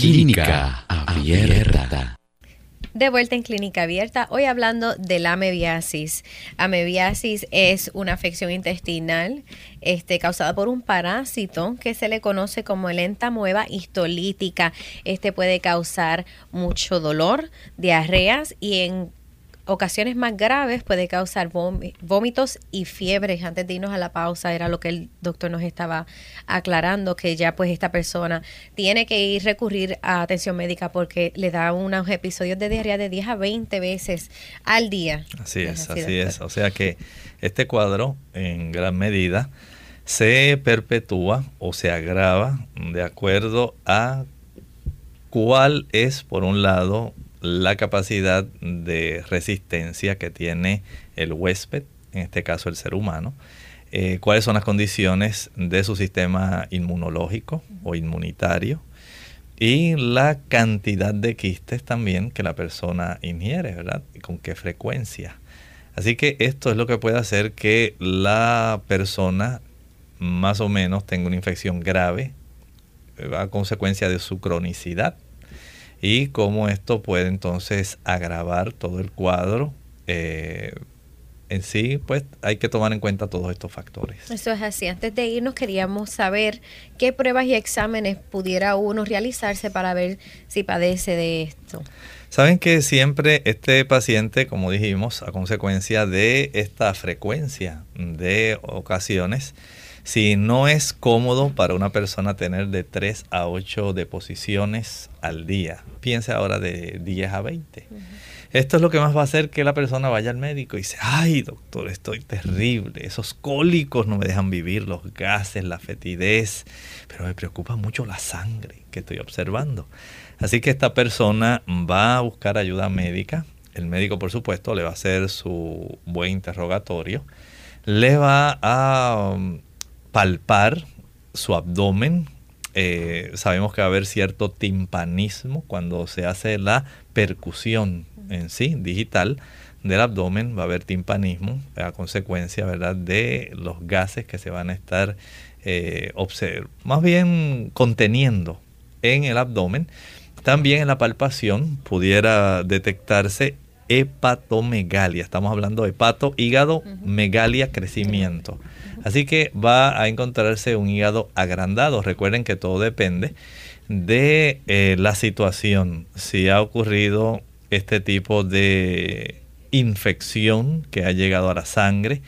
[0.00, 2.16] Clínica Abierta.
[2.94, 6.24] De vuelta en Clínica Abierta, hoy hablando de la amebiasis.
[6.56, 9.44] Amebiasis es una afección intestinal
[9.82, 14.72] este, causada por un parásito que se le conoce como el entamoeba histolítica.
[15.04, 19.12] Este puede causar mucho dolor, diarreas y en
[19.64, 21.50] ocasiones más graves puede causar
[22.00, 23.42] vómitos y fiebres.
[23.44, 26.06] Antes de irnos a la pausa era lo que el doctor nos estaba
[26.46, 28.42] aclarando, que ya pues esta persona
[28.74, 33.08] tiene que ir recurrir a atención médica porque le da unos episodios de diarrea de
[33.08, 34.30] 10 a 20 veces
[34.64, 35.26] al día.
[35.40, 36.40] Así es, así, es.
[36.40, 36.96] O sea que
[37.40, 39.50] este cuadro en gran medida
[40.04, 44.24] se perpetúa o se agrava de acuerdo a
[45.30, 50.82] cuál es, por un lado, la capacidad de resistencia que tiene
[51.16, 53.34] el huésped, en este caso el ser humano,
[53.90, 58.80] eh, cuáles son las condiciones de su sistema inmunológico o inmunitario
[59.58, 64.02] y la cantidad de quistes también que la persona ingiere, ¿verdad?
[64.14, 65.36] Y con qué frecuencia.
[65.94, 69.60] Así que esto es lo que puede hacer que la persona
[70.18, 72.32] más o menos tenga una infección grave
[73.18, 75.16] eh, a consecuencia de su cronicidad
[76.02, 79.72] y cómo esto puede entonces agravar todo el cuadro.
[80.08, 80.74] Eh,
[81.48, 84.30] en sí, pues hay que tomar en cuenta todos estos factores.
[84.30, 84.88] Eso es así.
[84.88, 86.60] Antes de irnos queríamos saber
[86.98, 91.82] qué pruebas y exámenes pudiera uno realizarse para ver si padece de esto.
[92.30, 99.54] Saben que siempre este paciente, como dijimos, a consecuencia de esta frecuencia de ocasiones,
[100.04, 105.84] si no es cómodo para una persona tener de 3 a 8 deposiciones al día,
[106.00, 107.88] piense ahora de 10 a 20.
[108.50, 110.80] Esto es lo que más va a hacer que la persona vaya al médico y
[110.80, 116.66] dice, ay doctor, estoy terrible, esos cólicos no me dejan vivir, los gases, la fetidez,
[117.08, 119.88] pero me preocupa mucho la sangre que estoy observando.
[120.38, 124.90] Así que esta persona va a buscar ayuda médica, el médico por supuesto le va
[124.90, 127.24] a hacer su buen interrogatorio,
[127.84, 129.34] le va a
[130.12, 130.84] palpar
[131.34, 132.26] su abdomen.
[132.74, 138.74] Eh, sabemos que va a haber cierto timpanismo cuando se hace la percusión en sí,
[138.78, 139.40] digital,
[139.82, 140.56] del abdomen.
[140.56, 142.94] Va a haber timpanismo a consecuencia ¿verdad?
[142.94, 145.16] de los gases que se van a estar
[145.64, 146.12] eh,
[146.84, 148.60] más bien conteniendo
[149.02, 149.88] en el abdomen.
[150.42, 153.54] También en la palpación pudiera detectarse
[153.98, 155.22] hepatomegalia.
[155.22, 158.58] Estamos hablando de hepato, hígado, megalia, crecimiento.
[159.04, 162.02] Así que va a encontrarse un hígado agrandado.
[162.02, 163.34] Recuerden que todo depende
[163.88, 166.06] de eh, la situación.
[166.14, 167.40] Si ha ocurrido
[167.70, 172.22] este tipo de infección que ha llegado a la sangre,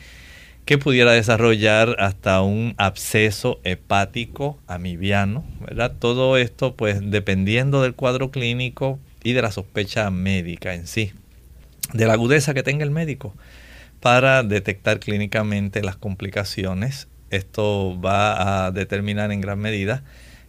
[0.65, 5.93] que pudiera desarrollar hasta un absceso hepático amibiano, ¿verdad?
[5.97, 11.13] Todo esto pues dependiendo del cuadro clínico y de la sospecha médica en sí,
[11.93, 13.33] de la agudeza que tenga el médico
[13.99, 17.07] para detectar clínicamente las complicaciones.
[17.29, 20.03] Esto va a determinar en gran medida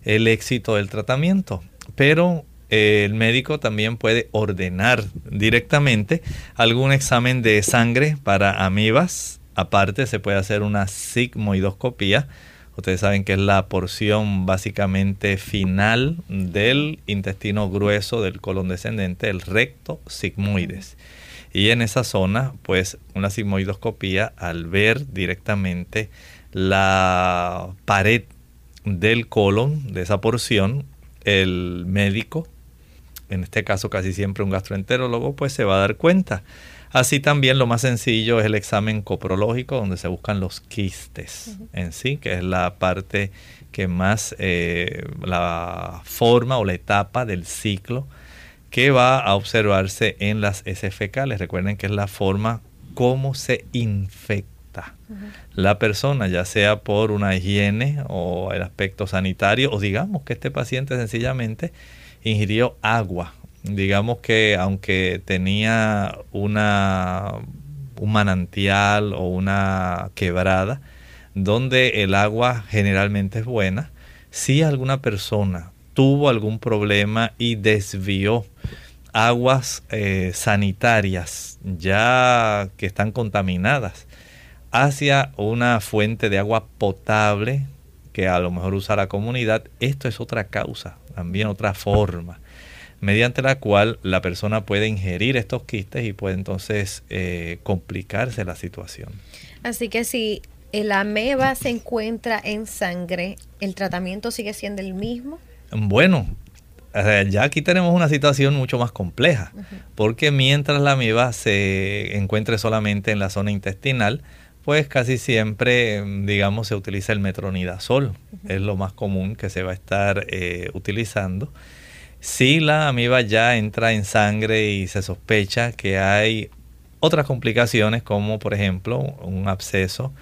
[0.04, 1.62] el éxito del tratamiento,
[1.94, 6.22] pero eh, el médico también puede ordenar directamente
[6.54, 12.28] algún examen de sangre para amibas, Aparte se puede hacer una sigmoidoscopía.
[12.76, 19.40] Ustedes saben que es la porción básicamente final del intestino grueso del colon descendente, el
[19.40, 20.98] recto sigmoides.
[21.56, 26.10] Y en esa zona, pues una sigmoidoscopía, al ver directamente
[26.52, 28.24] la pared
[28.84, 30.84] del colon, de esa porción,
[31.24, 32.46] el médico,
[33.30, 36.42] en este caso casi siempre un gastroenterólogo, pues se va a dar cuenta.
[36.90, 41.92] Así también lo más sencillo es el examen coprológico, donde se buscan los quistes en
[41.92, 43.30] sí, que es la parte
[43.72, 48.06] que más, eh, la forma o la etapa del ciclo
[48.70, 51.38] que va a observarse en las heces fecales.
[51.38, 52.60] Recuerden que es la forma
[52.94, 54.94] como se infecta
[55.54, 60.50] la persona, ya sea por una higiene o el aspecto sanitario, o digamos que este
[60.50, 61.72] paciente sencillamente
[62.22, 63.32] ingirió agua
[63.74, 67.32] digamos que aunque tenía una,
[67.98, 70.80] un manantial o una quebrada,
[71.34, 73.90] donde el agua generalmente es buena,
[74.30, 78.44] si alguna persona tuvo algún problema y desvió
[79.14, 84.06] aguas eh, sanitarias ya que están contaminadas
[84.70, 87.66] hacia una fuente de agua potable
[88.12, 92.40] que a lo mejor usa la comunidad, esto es otra causa, también otra forma
[93.00, 98.56] mediante la cual la persona puede ingerir estos quistes y puede entonces eh, complicarse la
[98.56, 99.10] situación.
[99.62, 100.42] Así que si
[100.72, 105.38] el ameba se encuentra en sangre, ¿el tratamiento sigue siendo el mismo?
[105.72, 106.26] Bueno,
[107.28, 109.52] ya aquí tenemos una situación mucho más compleja,
[109.94, 114.22] porque mientras la ameba se encuentre solamente en la zona intestinal,
[114.64, 118.12] pues casi siempre, digamos, se utiliza el metronidazol,
[118.48, 121.52] es lo más común que se va a estar eh, utilizando.
[122.20, 126.50] Si la amiba ya entra en sangre y se sospecha que hay
[126.98, 130.12] otras complicaciones como por ejemplo un absceso,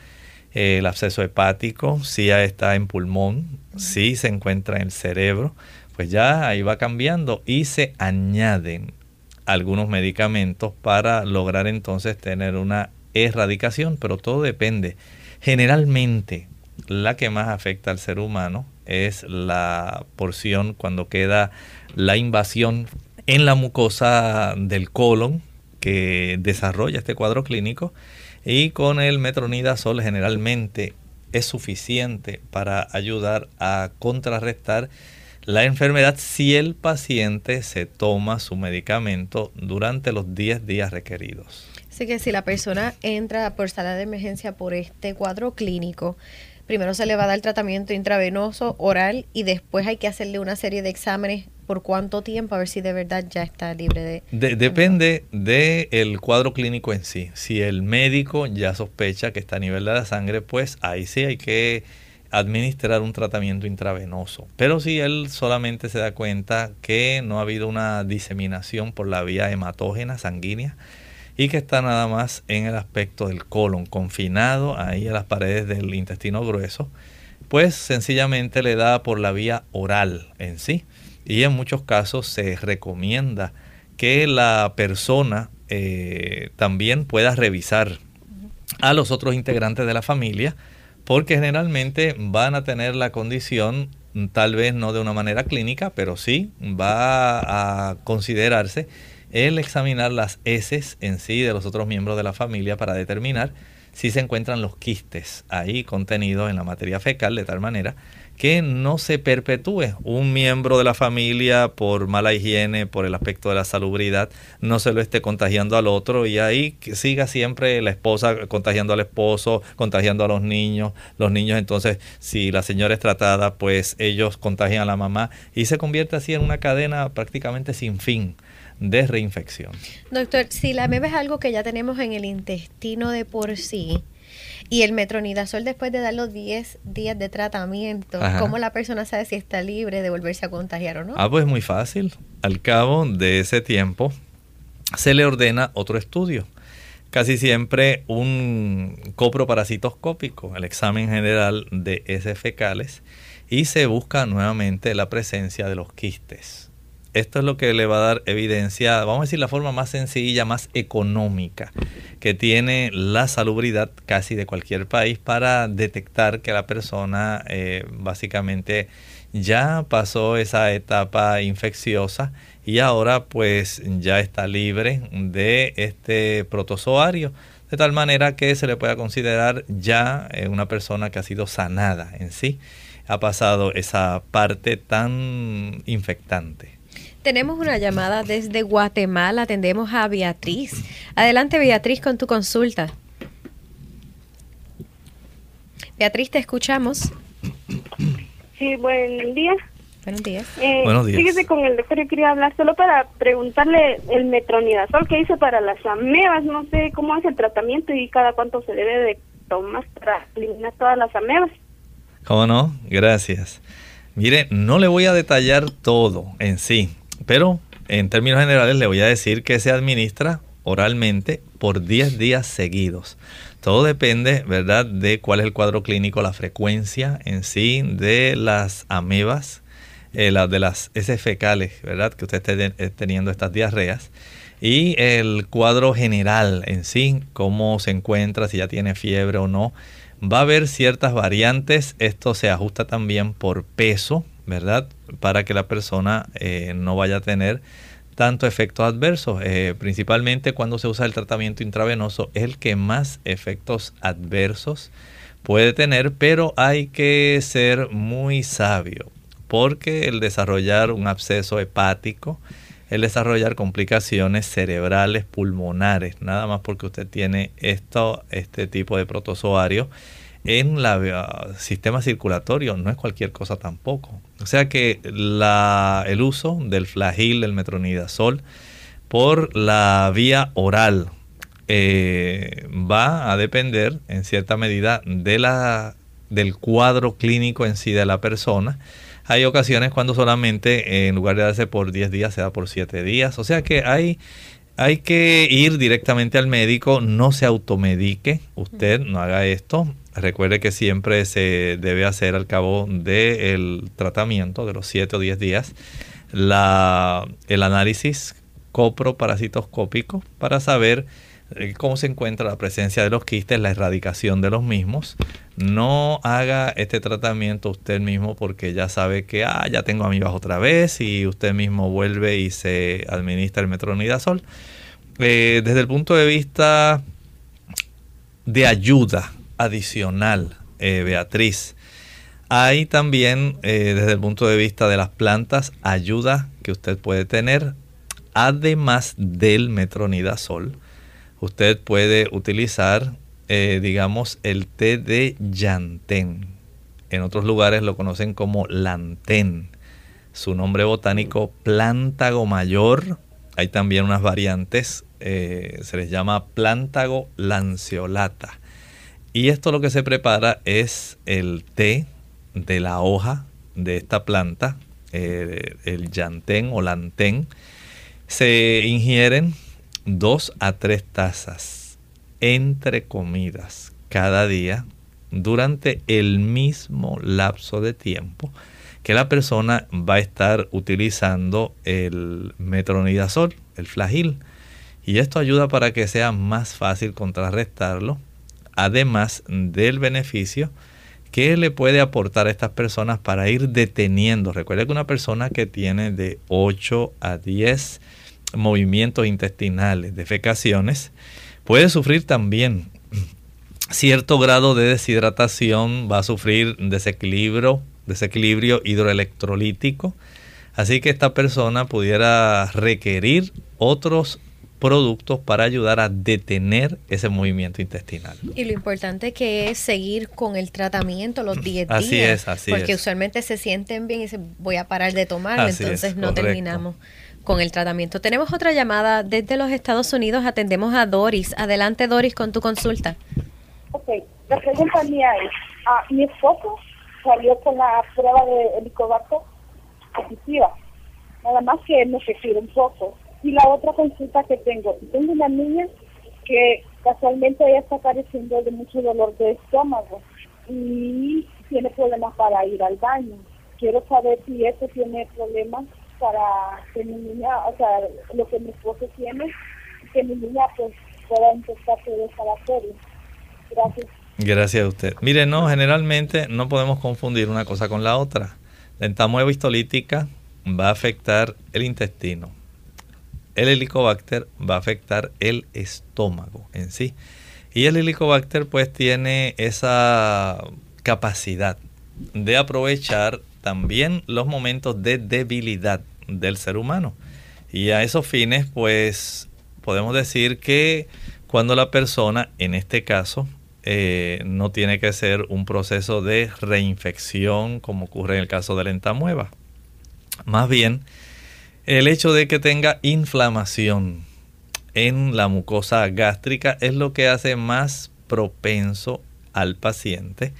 [0.54, 5.54] el absceso hepático, si ya está en pulmón, si se encuentra en el cerebro,
[5.96, 8.92] pues ya ahí va cambiando y se añaden
[9.46, 14.96] algunos medicamentos para lograr entonces tener una erradicación, pero todo depende.
[15.40, 16.48] Generalmente
[16.88, 21.50] la que más afecta al ser humano es la porción cuando queda
[21.94, 22.86] la invasión
[23.26, 25.42] en la mucosa del colon
[25.80, 27.92] que desarrolla este cuadro clínico
[28.44, 30.94] y con el metronidazol generalmente
[31.32, 34.88] es suficiente para ayudar a contrarrestar
[35.44, 41.68] la enfermedad si el paciente se toma su medicamento durante los 10 días requeridos.
[41.90, 46.16] Así que si la persona entra por sala de emergencia por este cuadro clínico,
[46.66, 50.56] primero se le va a dar tratamiento intravenoso, oral y después hay que hacerle una
[50.56, 54.56] serie de exámenes por cuánto tiempo a ver si de verdad ya está libre de...
[54.56, 57.30] depende del cuadro clínico en sí.
[57.34, 61.24] Si el médico ya sospecha que está a nivel de la sangre, pues ahí sí
[61.24, 61.84] hay que
[62.30, 64.46] administrar un tratamiento intravenoso.
[64.56, 69.22] Pero si él solamente se da cuenta que no ha habido una diseminación por la
[69.22, 70.76] vía hematógena sanguínea,
[71.36, 75.66] y que está nada más en el aspecto del colon, confinado ahí a las paredes
[75.66, 76.88] del intestino grueso,
[77.48, 80.84] pues sencillamente le da por la vía oral en sí.
[81.24, 83.52] Y en muchos casos se recomienda
[83.96, 87.98] que la persona eh, también pueda revisar
[88.80, 90.56] a los otros integrantes de la familia,
[91.04, 93.90] porque generalmente van a tener la condición,
[94.32, 98.88] tal vez no de una manera clínica, pero sí va a considerarse
[99.30, 103.52] el examinar las heces en sí de los otros miembros de la familia para determinar
[103.92, 107.96] si se encuentran los quistes ahí contenidos en la materia fecal de tal manera
[108.36, 113.48] que no se perpetúe un miembro de la familia por mala higiene, por el aspecto
[113.48, 114.28] de la salubridad,
[114.60, 119.00] no se lo esté contagiando al otro y ahí siga siempre la esposa contagiando al
[119.00, 124.36] esposo, contagiando a los niños, los niños entonces si la señora es tratada pues ellos
[124.36, 128.36] contagian a la mamá y se convierte así en una cadena prácticamente sin fin
[128.80, 129.72] de reinfección.
[130.10, 134.02] Doctor, si la ameba es algo que ya tenemos en el intestino de por sí,
[134.68, 139.24] y el metronidazol después de dar los 10 días de tratamiento, ¿cómo la persona sabe
[139.24, 141.14] si está libre de volverse a contagiar o no?
[141.16, 142.14] Ah, pues muy fácil.
[142.42, 144.12] Al cabo de ese tiempo
[144.96, 146.46] se le ordena otro estudio.
[147.14, 153.02] casi siempre un coproparasitoscópico, el examen general de heces fecales,
[153.48, 156.70] y se busca nuevamente la presencia de los quistes.
[157.14, 159.90] Esto es lo que le va a dar evidencia, vamos a decir, la forma más
[159.90, 161.72] sencilla, más económica
[162.18, 168.88] que tiene la salubridad casi de cualquier país para detectar que la persona eh, básicamente
[169.32, 172.32] ya pasó esa etapa infecciosa
[172.64, 177.32] y ahora pues ya está libre de este protozoario
[177.70, 181.46] de tal manera que se le pueda considerar ya eh, una persona que ha sido
[181.46, 182.58] sanada en sí,
[183.06, 186.73] ha pasado esa parte tan infectante.
[187.24, 189.42] Tenemos una llamada desde Guatemala.
[189.42, 190.84] Atendemos a Beatriz.
[191.16, 192.92] Adelante, Beatriz, con tu consulta.
[195.96, 197.10] Beatriz, te escuchamos.
[198.58, 199.54] Sí, buen día.
[200.04, 200.46] Buenos días.
[200.60, 201.16] Eh, Buenos días.
[201.16, 205.62] Fíjese con el doctor, yo quería hablar solo para preguntarle el metronidazol que hice para
[205.62, 206.44] las amebas.
[206.44, 209.18] No sé cómo es el tratamiento y cada cuánto se debe de
[209.48, 211.50] tomar para eliminar todas las amebas.
[212.26, 212.74] ¿Cómo no?
[212.90, 213.62] Gracias.
[214.14, 216.90] Mire, no le voy a detallar todo en sí,
[217.26, 222.46] pero en términos generales le voy a decir que se administra oralmente por 10 días
[222.46, 223.16] seguidos.
[223.60, 228.86] Todo depende, ¿verdad?, de cuál es el cuadro clínico, la frecuencia en sí de las
[228.88, 229.62] amebas,
[230.12, 234.10] eh, de las heces fecales, ¿verdad?, que usted esté teniendo estas diarreas.
[234.60, 239.74] Y el cuadro general en sí, cómo se encuentra, si ya tiene fiebre o no.
[240.22, 241.96] Va a haber ciertas variantes.
[241.98, 244.88] Esto se ajusta también por peso, ¿verdad?
[245.20, 247.62] Para que la persona eh, no vaya a tener
[248.14, 249.40] tanto efectos adversos.
[249.42, 254.90] Eh, principalmente cuando se usa el tratamiento intravenoso, es el que más efectos adversos
[255.42, 259.10] puede tener, pero hay que ser muy sabio,
[259.48, 262.40] porque el desarrollar un absceso hepático,
[262.90, 269.88] el desarrollar complicaciones cerebrales, pulmonares, nada más porque usted tiene esto, este tipo de protozoario
[270.44, 271.12] en el
[271.56, 274.20] sistema circulatorio, no es cualquier cosa tampoco.
[274.44, 278.42] O sea que la, el uso del flagil, del metronidazol,
[279.08, 281.08] por la vía oral
[281.66, 285.94] eh, va a depender en cierta medida de la,
[286.28, 288.78] del cuadro clínico en sí de la persona.
[289.24, 293.02] Hay ocasiones cuando solamente en lugar de darse por 10 días se da por 7
[293.02, 293.38] días.
[293.38, 294.18] O sea que hay,
[294.76, 299.92] hay que ir directamente al médico, no se automedique, usted no haga esto.
[300.14, 305.38] Recuerde que siempre se debe hacer al cabo del tratamiento de los 7 o 10
[305.38, 305.74] días
[306.32, 308.36] la, el análisis
[308.72, 311.06] coproparasitoscópico para saber
[311.76, 315.16] cómo se encuentra la presencia de los quistes, la erradicación de los mismos.
[315.56, 320.58] No haga este tratamiento usted mismo porque ya sabe que ah, ya tengo amibas otra
[320.58, 324.42] vez y usted mismo vuelve y se administra el metronidazol.
[325.18, 327.02] Eh, desde el punto de vista
[328.46, 331.76] de ayuda adicional, eh, Beatriz,
[332.48, 337.24] hay también eh, desde el punto de vista de las plantas ayuda que usted puede
[337.24, 337.74] tener,
[338.34, 340.76] además del metronidazol
[341.44, 343.12] usted puede utilizar,
[343.48, 346.46] eh, digamos, el té de llantén.
[347.10, 349.68] En otros lugares lo conocen como lantén.
[350.32, 353.18] Su nombre botánico, plántago mayor.
[353.56, 358.58] Hay también unas variantes, eh, se les llama plántago lanceolata.
[359.32, 362.06] Y esto lo que se prepara es el té
[362.54, 364.76] de la hoja de esta planta,
[365.12, 367.46] eh, el llantén o lantén.
[368.26, 369.54] Se ingieren
[370.04, 371.98] dos a tres tazas
[372.40, 374.84] entre comidas cada día
[375.30, 378.52] durante el mismo lapso de tiempo
[379.02, 384.38] que la persona va a estar utilizando el metronidazol, el flagil.
[385.04, 388.18] Y esto ayuda para que sea más fácil contrarrestarlo,
[388.74, 390.70] además del beneficio
[391.30, 394.52] que le puede aportar a estas personas para ir deteniendo.
[394.52, 398.00] Recuerda que una persona que tiene de 8 a 10
[398.54, 401.10] movimientos intestinales, defecaciones,
[401.64, 402.90] puede sufrir también
[403.90, 410.14] cierto grado de deshidratación, va a sufrir desequilibrio, desequilibrio hidroelectrolítico.
[410.74, 414.40] Así que esta persona pudiera requerir otros
[414.80, 418.36] productos para ayudar a detener ese movimiento intestinal.
[418.54, 421.90] Y lo importante que es seguir con el tratamiento los 10 días.
[421.90, 423.00] Así es, así Porque es.
[423.00, 426.28] usualmente se sienten bien y dicen, voy a parar de tomarlo, Así entonces es, no
[426.28, 426.42] correcto.
[426.42, 426.96] terminamos
[427.44, 428.20] con el tratamiento.
[428.20, 431.54] Tenemos otra llamada desde los Estados Unidos, atendemos a Doris.
[431.58, 433.16] Adelante Doris con tu consulta.
[433.92, 434.08] Ok,
[434.48, 435.50] la pregunta mía es,
[435.86, 436.76] ah, mi esposo
[437.22, 439.38] salió con la prueba de helicobacter
[440.14, 440.74] positiva,
[441.42, 443.16] nada más que me refiere un poco.
[443.42, 445.86] Y la otra consulta que tengo, tengo una niña
[446.44, 450.20] que casualmente ella está padeciendo de mucho dolor de estómago
[450.68, 453.36] y tiene problemas para ir al baño.
[453.78, 455.84] Quiero saber si eso tiene problemas
[456.18, 457.88] para que mi niña, o sea,
[458.34, 459.52] lo que mi esposo tiene,
[460.12, 460.92] que mi niña pues
[461.28, 462.94] pueda empezar todo esa bacteria.
[463.70, 464.06] Gracias.
[464.38, 465.14] Gracias a usted.
[465.20, 468.56] Mire, no, generalmente no podemos confundir una cosa con la otra.
[468.98, 470.28] La entamueva histolítica
[470.66, 472.50] va a afectar el intestino.
[473.54, 477.14] El helicobacter va a afectar el estómago en sí.
[477.72, 480.64] Y el helicobacter pues tiene esa
[481.02, 481.78] capacidad
[482.32, 487.14] de aprovechar también los momentos de debilidad del ser humano.
[487.72, 489.48] Y a esos fines pues
[489.80, 491.08] podemos decir que
[491.46, 493.48] cuando la persona, en este caso,
[493.82, 498.84] eh, no tiene que ser un proceso de reinfección como ocurre en el caso de
[498.84, 499.50] la entamueva.
[500.44, 501.00] Más bien,
[501.86, 504.26] el hecho de que tenga inflamación
[504.92, 509.22] en la mucosa gástrica es lo que hace más propenso
[509.54, 510.52] al paciente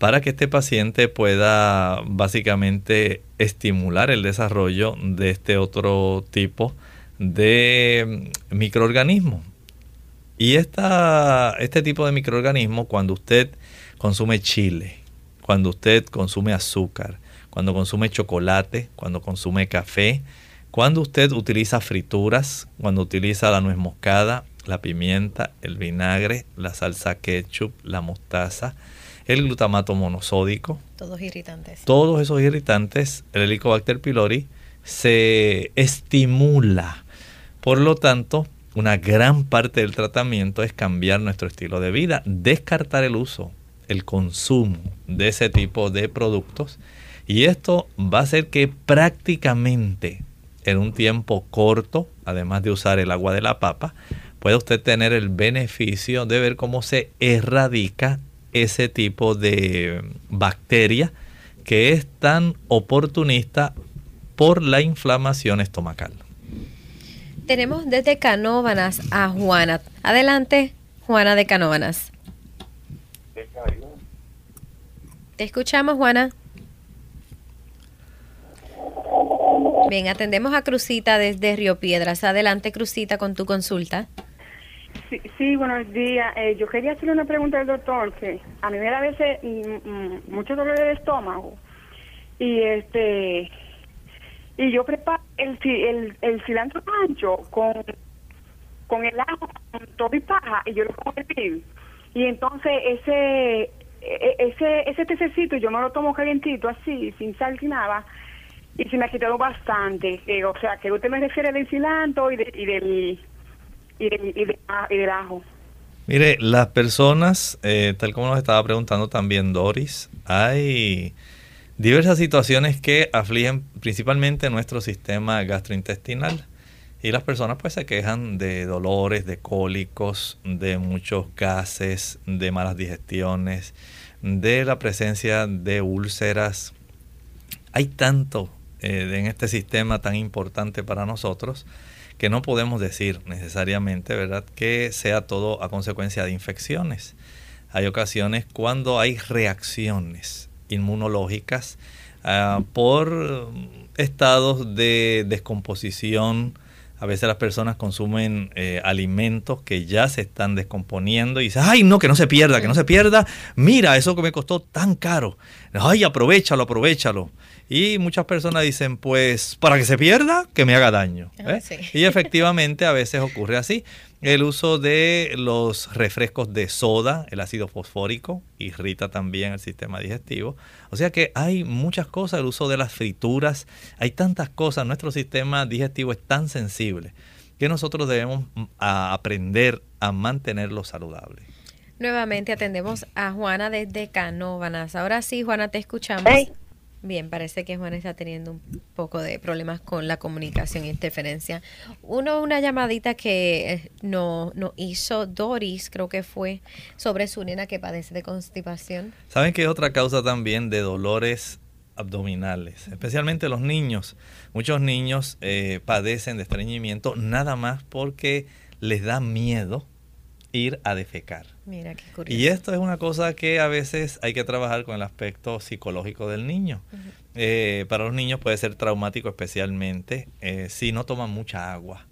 [0.00, 6.74] para que este paciente pueda básicamente estimular el desarrollo de este otro tipo
[7.18, 9.42] de microorganismo.
[10.38, 13.50] Y esta, este tipo de microorganismo, cuando usted
[13.98, 14.96] consume chile,
[15.42, 17.18] cuando usted consume azúcar,
[17.50, 20.22] cuando consume chocolate, cuando consume café,
[20.70, 27.16] cuando usted utiliza frituras, cuando utiliza la nuez moscada, la pimienta, el vinagre, la salsa
[27.16, 28.74] ketchup, la mostaza,
[29.32, 30.80] el glutamato monosódico.
[30.96, 31.84] Todos irritantes.
[31.84, 34.48] Todos esos irritantes, el Helicobacter pylori
[34.82, 37.04] se estimula.
[37.60, 43.04] Por lo tanto, una gran parte del tratamiento es cambiar nuestro estilo de vida, descartar
[43.04, 43.52] el uso,
[43.86, 46.80] el consumo de ese tipo de productos.
[47.28, 50.24] Y esto va a hacer que prácticamente
[50.64, 53.94] en un tiempo corto, además de usar el agua de la papa,
[54.40, 58.18] pueda usted tener el beneficio de ver cómo se erradica
[58.52, 61.12] ese tipo de bacteria
[61.64, 63.74] que es tan oportunista
[64.36, 66.12] por la inflamación estomacal.
[67.46, 69.80] Tenemos desde Canóvanas a Juana.
[70.02, 70.72] Adelante,
[71.06, 72.12] Juana de Canóvanas.
[75.36, 76.30] Te escuchamos, Juana.
[79.88, 82.22] Bien, atendemos a Crucita desde Río Piedras.
[82.24, 84.06] Adelante, Crucita, con tu consulta.
[85.38, 86.32] Sí, buenos días.
[86.36, 89.40] Eh, yo quería hacerle una pregunta al doctor, que a mí me da a veces
[89.42, 91.58] mm, mm, mucho dolor de estómago.
[92.38, 93.50] Y este
[94.56, 97.72] y yo preparo el, el, el cilantro ancho con,
[98.86, 101.64] con el ajo, con todo y paja, y yo lo en
[102.14, 103.62] Y entonces ese
[104.02, 108.04] e, ese ese tececito yo me lo tomo calientito así, sin sal ni nada,
[108.76, 110.20] y se me ha quitado bastante.
[110.28, 113.18] Eh, o sea, que usted me refiere del cilantro y del
[114.00, 115.42] y y, del ajo.
[116.06, 121.14] Mire, las personas, eh, tal como nos estaba preguntando también Doris, hay
[121.78, 126.46] diversas situaciones que afligen principalmente nuestro sistema gastrointestinal.
[127.02, 132.76] Y las personas pues se quejan de dolores, de cólicos, de muchos gases, de malas
[132.76, 133.74] digestiones,
[134.20, 136.74] de la presencia de úlceras.
[137.72, 141.64] Hay tanto eh, en este sistema tan importante para nosotros
[142.20, 147.14] que no podemos decir necesariamente, ¿verdad?, que sea todo a consecuencia de infecciones.
[147.72, 151.78] Hay ocasiones cuando hay reacciones inmunológicas
[152.22, 153.48] ah, por
[153.96, 156.58] estados de descomposición.
[156.98, 161.84] A veces las personas consumen eh, alimentos que ya se están descomponiendo y dicen, ay,
[161.84, 163.26] no, que no se pierda, que no se pierda.
[163.56, 165.38] Mira, eso que me costó tan caro.
[165.72, 167.30] Ay, aprovechalo, aprovechalo.
[167.72, 171.30] Y muchas personas dicen, pues, para que se pierda, que me haga daño.
[171.38, 171.90] Ah, ¿eh?
[171.92, 173.84] Y efectivamente a veces ocurre así.
[174.20, 180.56] El uso de los refrescos de soda, el ácido fosfórico, irrita también el sistema digestivo.
[180.90, 183.68] O sea que hay muchas cosas, el uso de las frituras,
[183.98, 187.14] hay tantas cosas, nuestro sistema digestivo es tan sensible
[187.56, 191.42] que nosotros debemos mm, aprender a mantenerlo saludable.
[192.00, 194.96] Nuevamente atendemos a Juana desde Canóvanas.
[194.96, 196.24] Ahora sí, Juana, te escuchamos.
[197.02, 201.62] Bien, parece que Juan está teniendo un poco de problemas con la comunicación e interferencia.
[202.02, 206.60] Uno, una llamadita que eh, no, no hizo Doris, creo que fue,
[206.96, 209.14] sobre su nena que padece de constipación.
[209.28, 211.58] ¿Saben que es otra causa también de dolores
[211.96, 212.88] abdominales?
[212.88, 214.16] Especialmente los niños.
[214.52, 218.46] Muchos niños eh, padecen de estreñimiento nada más porque
[218.80, 219.86] les da miedo
[220.52, 221.46] ir a defecar.
[221.70, 222.36] Mira qué curioso.
[222.36, 226.28] Y esto es una cosa que a veces hay que trabajar con el aspecto psicológico
[226.28, 226.82] del niño.
[227.36, 232.06] Eh, para los niños puede ser traumático especialmente eh, si no toman mucha agua.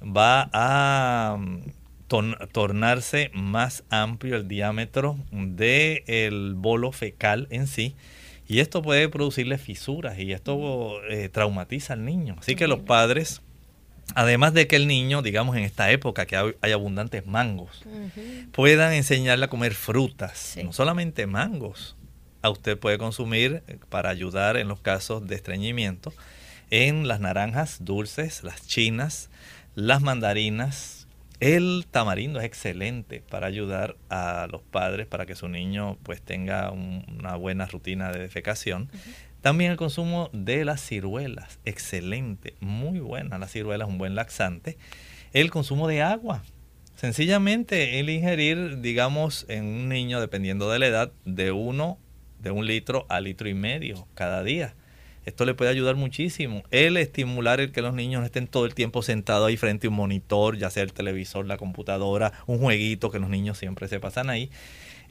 [0.00, 1.62] Va a mm,
[2.52, 7.96] tornarse más amplio el diámetro del bolo fecal en sí.
[8.46, 12.36] Y esto puede producirle fisuras y esto eh, traumatiza al niño.
[12.38, 13.42] Así que los padres,
[14.14, 17.82] además de que el niño, digamos en esta época que hay, abundantes mangos,
[18.52, 21.96] puedan enseñarle a comer frutas, no solamente mangos.
[22.42, 26.12] A usted puede consumir eh, para ayudar en los casos de estreñimiento
[26.70, 29.30] en las naranjas dulces, las chinas,
[29.74, 31.06] las mandarinas,
[31.40, 36.70] el tamarindo es excelente para ayudar a los padres para que su niño pues tenga
[36.70, 38.88] una buena rutina de defecación.
[39.44, 43.36] También el consumo de las ciruelas, excelente, muy buena.
[43.36, 44.78] La ciruela es un buen laxante.
[45.34, 46.42] El consumo de agua,
[46.94, 51.98] sencillamente el ingerir, digamos, en un niño, dependiendo de la edad, de uno,
[52.40, 54.76] de un litro a litro y medio cada día.
[55.26, 56.62] Esto le puede ayudar muchísimo.
[56.70, 59.90] El estimular el que los niños no estén todo el tiempo sentados ahí frente a
[59.90, 64.00] un monitor, ya sea el televisor, la computadora, un jueguito que los niños siempre se
[64.00, 64.48] pasan ahí.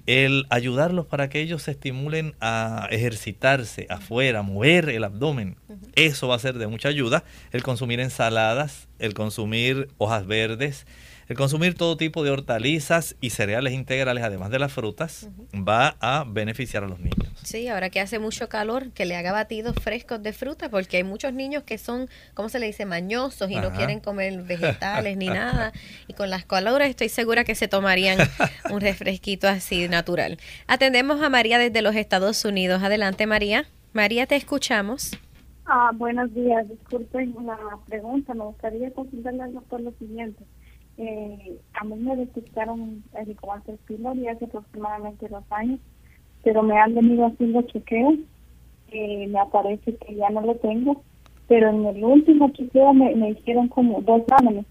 [0.06, 5.56] El ayudarlos para que ellos se estimulen a ejercitarse afuera, mover el abdomen.
[5.96, 7.24] Eso va a ser de mucha ayuda.
[7.52, 10.86] El consumir ensaladas, el consumir hojas verdes,
[11.28, 16.26] el consumir todo tipo de hortalizas y cereales integrales, además de las frutas, va a
[16.28, 17.30] beneficiar a los niños.
[17.44, 21.04] Sí, ahora que hace mucho calor, que le haga batidos frescos de fruta, porque hay
[21.04, 25.28] muchos niños que son, ¿cómo se le dice?, mañosos y no quieren comer vegetales ni
[25.28, 25.74] nada.
[26.08, 28.20] Y con las caloras estoy segura que se tomarían
[28.70, 30.38] un refresquito así natural.
[30.68, 32.84] Atendemos a María desde los Estados Unidos.
[32.84, 33.66] Adelante, María.
[33.94, 35.18] María, te escuchamos.
[35.66, 36.68] Ah, buenos días.
[36.68, 37.58] Disculpen la
[37.88, 38.34] pregunta.
[38.34, 40.44] Me gustaría consultarle al doctor lo siguiente.
[40.98, 45.80] Eh, a mí me detectaron helicobacter pylori hace aproximadamente dos años,
[46.44, 48.16] pero me han venido haciendo chequeos.
[48.92, 51.02] Eh, me aparece que ya no lo tengo,
[51.48, 54.66] pero en el último chequeo me, hicieron como dos exámenes.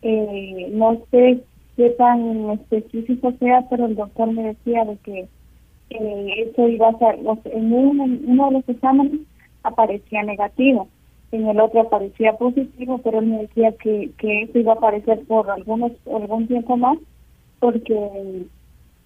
[0.00, 1.44] Eh, no sé
[1.76, 5.28] qué tan específico sea, pero el doctor me decía de que
[5.90, 7.18] eh, eso iba a ser,
[7.52, 9.20] en uno de los exámenes
[9.62, 10.88] aparecía negativo
[11.32, 15.24] en el otro aparecía positivo, pero él me decía que, que eso iba a aparecer
[15.26, 16.98] por algunos algún tiempo más,
[17.60, 18.46] porque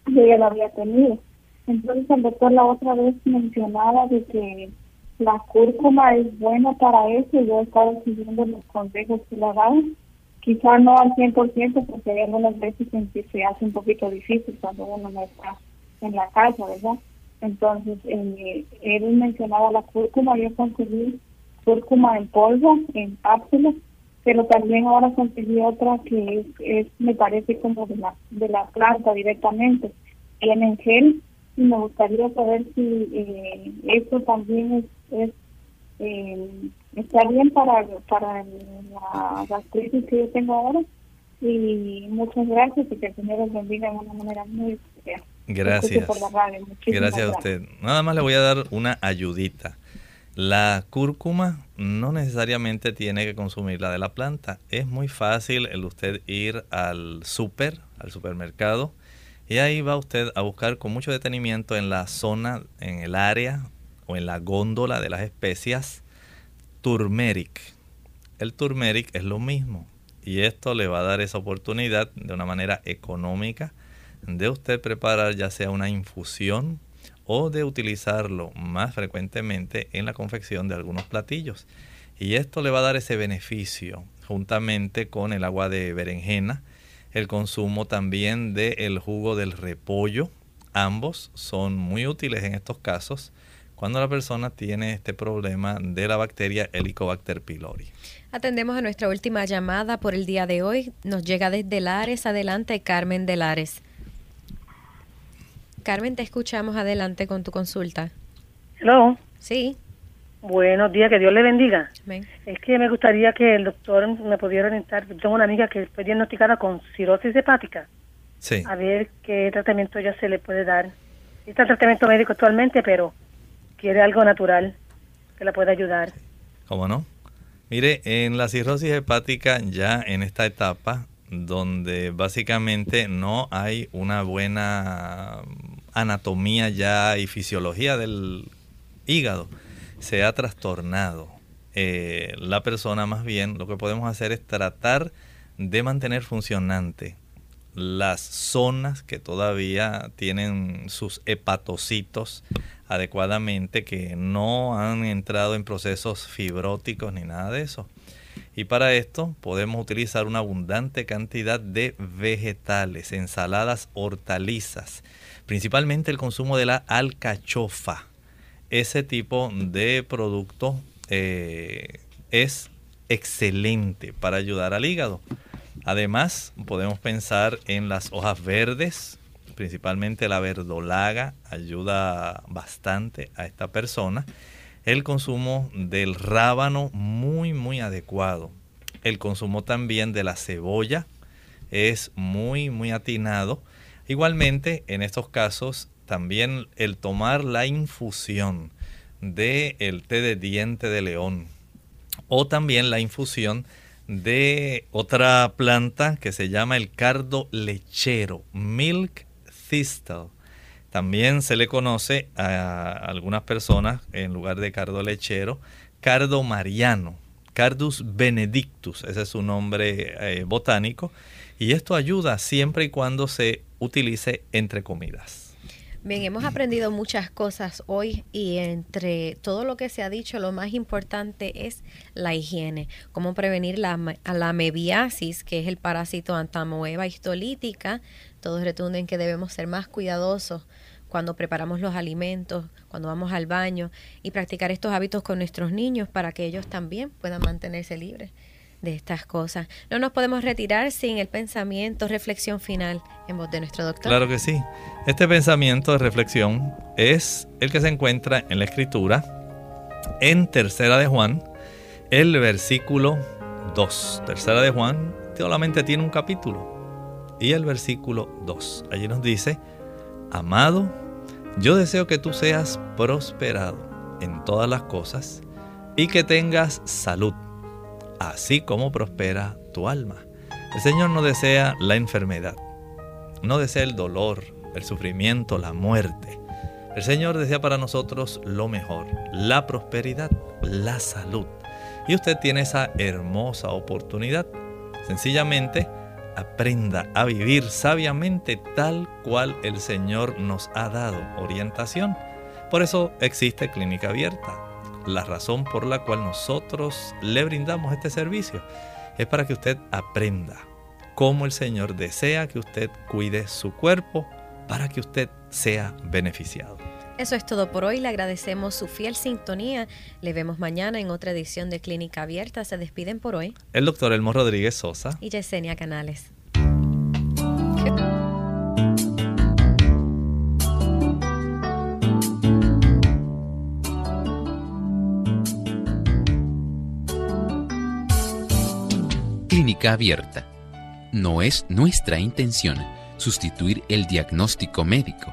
[0.07, 1.19] yo ya lo había tenido.
[1.67, 4.71] Entonces el doctor la otra vez mencionaba de que
[5.19, 9.53] la cúrcuma es buena para eso y yo he estado siguiendo los consejos que le
[9.53, 9.97] dan.
[10.41, 14.59] Quizá no al 100% porque hay algunas veces en que se hace un poquito difícil
[14.61, 15.57] cuando uno no está
[16.01, 16.99] en la casa, ¿verdad?
[17.41, 21.21] Entonces eh, él mencionaba la cúrcuma, yo conseguí
[21.65, 23.75] cúrcuma en polvo, en cápsulas,
[24.25, 29.13] pero también ahora conseguí otra que es, me parece como de la, de la planta
[29.15, 29.93] directamente,
[30.41, 31.23] viene en gel
[31.57, 35.31] y me gustaría saber si eh, esto también es,
[35.99, 36.51] eh,
[36.97, 40.81] está bien para, para la gastritis que yo tengo ahora
[41.41, 45.23] y muchas gracias y que el Señor los bendiga de una manera muy especial.
[45.49, 46.09] Gracias.
[46.87, 47.63] gracias a usted.
[47.83, 49.77] Nada más le voy a dar una ayudita.
[50.35, 54.59] La cúrcuma no necesariamente tiene que consumirla de la planta.
[54.71, 58.95] Es muy fácil el usted ir al super, al supermercado,
[59.47, 63.69] y ahí va usted a buscar con mucho detenimiento en la zona, en el área
[64.07, 66.03] o en la góndola de las especias,
[66.81, 67.61] turmeric.
[68.39, 69.87] El turmeric es lo mismo
[70.23, 73.75] y esto le va a dar esa oportunidad de una manera económica
[74.23, 76.81] de usted preparar ya sea una infusión
[77.25, 81.67] o de utilizarlo más frecuentemente en la confección de algunos platillos.
[82.19, 86.63] Y esto le va a dar ese beneficio juntamente con el agua de berenjena,
[87.13, 90.31] el consumo también del jugo del repollo.
[90.73, 93.33] Ambos son muy útiles en estos casos
[93.83, 97.89] cuando la persona tiene este problema de la bacteria Helicobacter pylori.
[98.31, 100.93] Atendemos a nuestra última llamada por el día de hoy.
[101.03, 102.25] Nos llega desde Lares.
[102.25, 103.83] Adelante, Carmen de Lares.
[105.83, 108.11] Carmen, te escuchamos adelante con tu consulta.
[108.81, 109.17] Hello.
[109.39, 109.77] Sí.
[110.41, 111.91] Buenos días, que Dios le bendiga.
[112.47, 115.07] Es que me gustaría que el doctor me pudiera orientar.
[115.07, 117.89] Tengo una amiga que fue diagnosticada con cirrosis hepática.
[118.39, 118.65] Sí.
[118.67, 120.91] A ver qué tratamiento ya se le puede dar.
[121.47, 123.15] Está en tratamiento médico actualmente, pero
[123.77, 124.75] quiere algo natural
[125.39, 126.13] que la pueda ayudar.
[126.67, 127.05] ¿Cómo no?
[127.71, 135.43] Mire, en la cirrosis hepática ya en esta etapa donde básicamente no hay una buena
[135.95, 138.51] anatomía ya y fisiología del
[139.07, 139.49] hígado,
[139.99, 141.29] se ha trastornado.
[141.75, 145.11] Eh, la persona más bien lo que podemos hacer es tratar
[145.57, 147.17] de mantener funcionante
[147.75, 152.45] las zonas que todavía tienen sus hepatocitos
[152.89, 157.89] adecuadamente, que no han entrado en procesos fibróticos ni nada de eso.
[158.55, 165.03] Y para esto podemos utilizar una abundante cantidad de vegetales, ensaladas, hortalizas,
[165.47, 168.07] principalmente el consumo de la alcachofa.
[168.69, 170.79] Ese tipo de producto
[171.09, 172.01] eh,
[172.31, 172.71] es
[173.09, 175.21] excelente para ayudar al hígado.
[175.85, 179.19] Además, podemos pensar en las hojas verdes,
[179.55, 184.27] principalmente la verdolaga, ayuda bastante a esta persona.
[184.85, 188.51] El consumo del rábano muy, muy adecuado.
[189.05, 191.07] El consumo también de la cebolla
[191.71, 193.63] es muy, muy atinado.
[194.09, 198.73] Igualmente, en estos casos, también el tomar la infusión
[199.21, 201.47] del el té de diente de león
[202.27, 203.65] o también la infusión
[204.09, 209.27] de otra planta que se llama el cardo lechero, milk
[209.71, 210.32] thistle.
[210.93, 215.59] También se le conoce a algunas personas, en lugar de cardo lechero,
[216.01, 217.17] cardo mariano,
[217.55, 221.11] Cardus benedictus, ese es su nombre eh, botánico,
[221.59, 225.55] y esto ayuda siempre y cuando se utilice entre comidas.
[226.05, 230.51] Bien, hemos aprendido muchas cosas hoy y entre todo lo que se ha dicho, lo
[230.51, 231.85] más importante es
[232.15, 238.01] la higiene, cómo prevenir la, la mebiasis, que es el parásito antamoeba histolítica.
[238.41, 240.67] Todos retunden que debemos ser más cuidadosos
[241.13, 243.91] cuando preparamos los alimentos, cuando vamos al baño
[244.23, 248.31] y practicar estos hábitos con nuestros niños para que ellos también puedan mantenerse libres
[248.81, 249.69] de estas cosas.
[249.91, 254.09] No nos podemos retirar sin el pensamiento, reflexión final en voz de nuestro doctor.
[254.09, 254.59] Claro que sí.
[255.07, 259.23] Este pensamiento de reflexión es el que se encuentra en la escritura
[260.23, 261.45] en Tercera de Juan,
[262.11, 263.19] el versículo
[263.75, 264.23] 2.
[264.25, 268.87] Tercera de Juan solamente tiene un capítulo y el versículo 2.
[268.91, 269.59] Allí nos dice,
[270.31, 271.02] amado,
[271.59, 273.79] yo deseo que tú seas prosperado
[274.21, 275.43] en todas las cosas
[275.97, 277.35] y que tengas salud
[278.19, 280.17] así como prospera tu alma.
[280.75, 282.57] El Señor no desea la enfermedad,
[283.43, 284.45] no desea el dolor,
[284.75, 286.39] el sufrimiento, la muerte.
[286.97, 290.31] El Señor desea para nosotros lo mejor, la prosperidad,
[290.63, 291.47] la salud.
[292.09, 294.47] Y usted tiene esa hermosa oportunidad.
[295.07, 295.89] Sencillamente,
[296.37, 302.17] aprenda a vivir sabiamente tal cual el Señor nos ha dado orientación.
[302.71, 304.73] Por eso existe Clínica Abierta
[305.07, 308.63] la razón por la cual nosotros le brindamos este servicio
[309.19, 310.61] es para que usted aprenda
[311.15, 314.27] cómo el Señor desea que usted cuide su cuerpo
[314.69, 316.79] para que usted sea beneficiado.
[317.19, 318.01] Eso es todo por hoy.
[318.01, 319.87] Le agradecemos su fiel sintonía.
[320.23, 322.65] Le vemos mañana en otra edición de Clínica Abierta.
[322.65, 323.55] Se despiden por hoy.
[323.73, 325.19] El doctor Elmo Rodríguez Sosa.
[325.21, 326.31] Y Yesenia Canales.
[339.49, 340.49] Clínica Abierta.
[341.13, 342.79] No es nuestra intención
[343.19, 345.33] sustituir el diagnóstico médico.